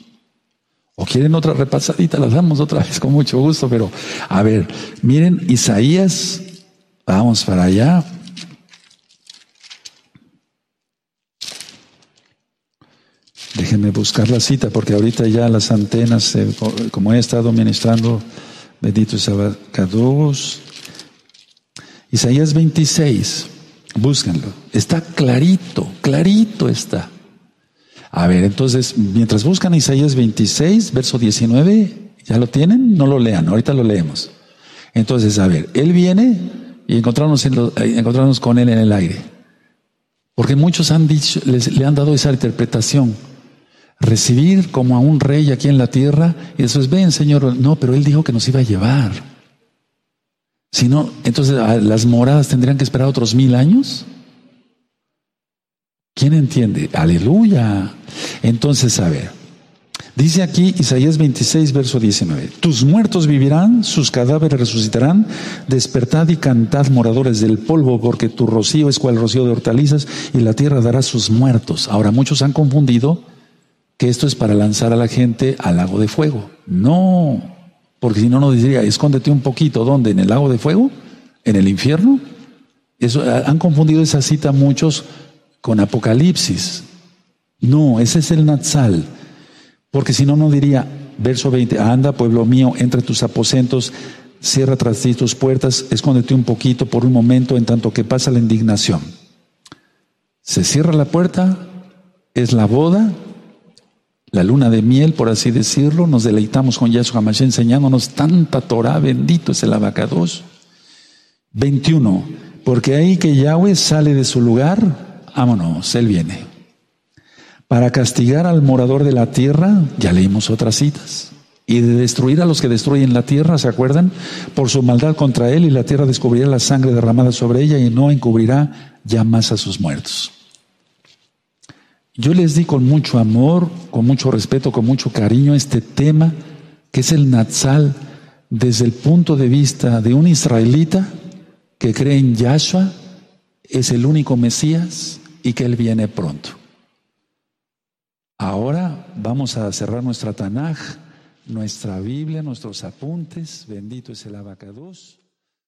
[0.95, 2.17] ¿O quieren otra repasadita?
[2.17, 3.91] Las damos otra vez con mucho gusto, pero
[4.29, 4.67] a ver,
[5.01, 6.41] miren Isaías,
[7.05, 8.03] vamos para allá.
[13.55, 16.37] Déjenme buscar la cita porque ahorita ya las antenas,
[16.91, 18.21] como he estado ministrando,
[18.79, 19.15] bendito
[22.11, 23.47] Isaías 26.
[23.95, 24.47] Búsquenlo.
[24.71, 27.09] Está clarito, clarito está.
[28.17, 32.95] A ver, entonces, mientras buscan Isaías 26, verso 19, ¿ya lo tienen?
[32.95, 34.31] No lo lean, ahorita lo leemos.
[34.93, 36.39] Entonces, a ver, Él viene
[36.87, 39.17] y encontrarnos, encontrarnos con Él en el aire.
[40.33, 43.13] Porque muchos han dicho, le han dado esa interpretación.
[43.99, 47.93] Recibir como a un rey aquí en la tierra y después, ven, Señor, no, pero
[47.93, 49.11] Él dijo que nos iba a llevar.
[50.71, 54.05] Si no, entonces las moradas tendrían que esperar otros mil años.
[56.17, 56.89] ¿Quién entiende?
[56.93, 57.91] Aleluya.
[58.41, 59.31] Entonces, a ver,
[60.15, 65.27] dice aquí Isaías 26, verso 19, tus muertos vivirán, sus cadáveres resucitarán,
[65.67, 70.39] despertad y cantad moradores del polvo, porque tu rocío es cual rocío de hortalizas y
[70.39, 71.89] la tierra dará sus muertos.
[71.89, 73.21] Ahora, muchos han confundido
[73.97, 76.49] que esto es para lanzar a la gente al lago de fuego.
[76.65, 77.43] No,
[77.99, 80.11] porque si no, nos diría, escóndete un poquito, ¿dónde?
[80.11, 80.91] ¿En el lago de fuego?
[81.43, 82.21] ¿En el infierno?
[82.99, 85.03] Eso, han confundido esa cita muchos
[85.65, 86.83] con Apocalipsis.
[87.59, 89.03] No, ese es el Natsal.
[89.89, 90.87] Porque si no, no diría,
[91.17, 93.91] verso 20, anda, pueblo mío, entre tus aposentos,
[94.39, 98.29] cierra tras ti tus puertas, escóndete un poquito por un momento en tanto que pasa
[98.29, 99.01] la indignación.
[100.39, 101.57] Se cierra la puerta,
[102.35, 103.11] es la boda,
[104.29, 108.99] la luna de miel, por así decirlo, nos deleitamos con Yahshua Mashiach enseñándonos tanta Torah,
[108.99, 110.43] bendito es el abacados.
[111.53, 112.23] 21.
[112.63, 116.55] Porque ahí que Yahweh sale de su lugar, vámonos, Él viene.
[117.67, 121.31] Para castigar al morador de la tierra, ya leímos otras citas.
[121.67, 124.11] Y de destruir a los que destruyen la tierra, ¿se acuerdan?
[124.53, 127.89] Por su maldad contra él y la tierra descubrirá la sangre derramada sobre ella y
[127.89, 130.31] no encubrirá ya más a sus muertos.
[132.13, 136.33] Yo les di con mucho amor, con mucho respeto, con mucho cariño este tema,
[136.91, 137.95] que es el Natsal,
[138.51, 141.09] desde el punto de vista de un israelita
[141.79, 142.93] que cree en Yahshua,
[143.63, 146.49] es el único Mesías, y que Él viene pronto.
[148.39, 150.79] Ahora vamos a cerrar nuestra Tanaj,
[151.45, 153.65] nuestra Biblia, nuestros apuntes.
[153.67, 155.19] Bendito es el abacados.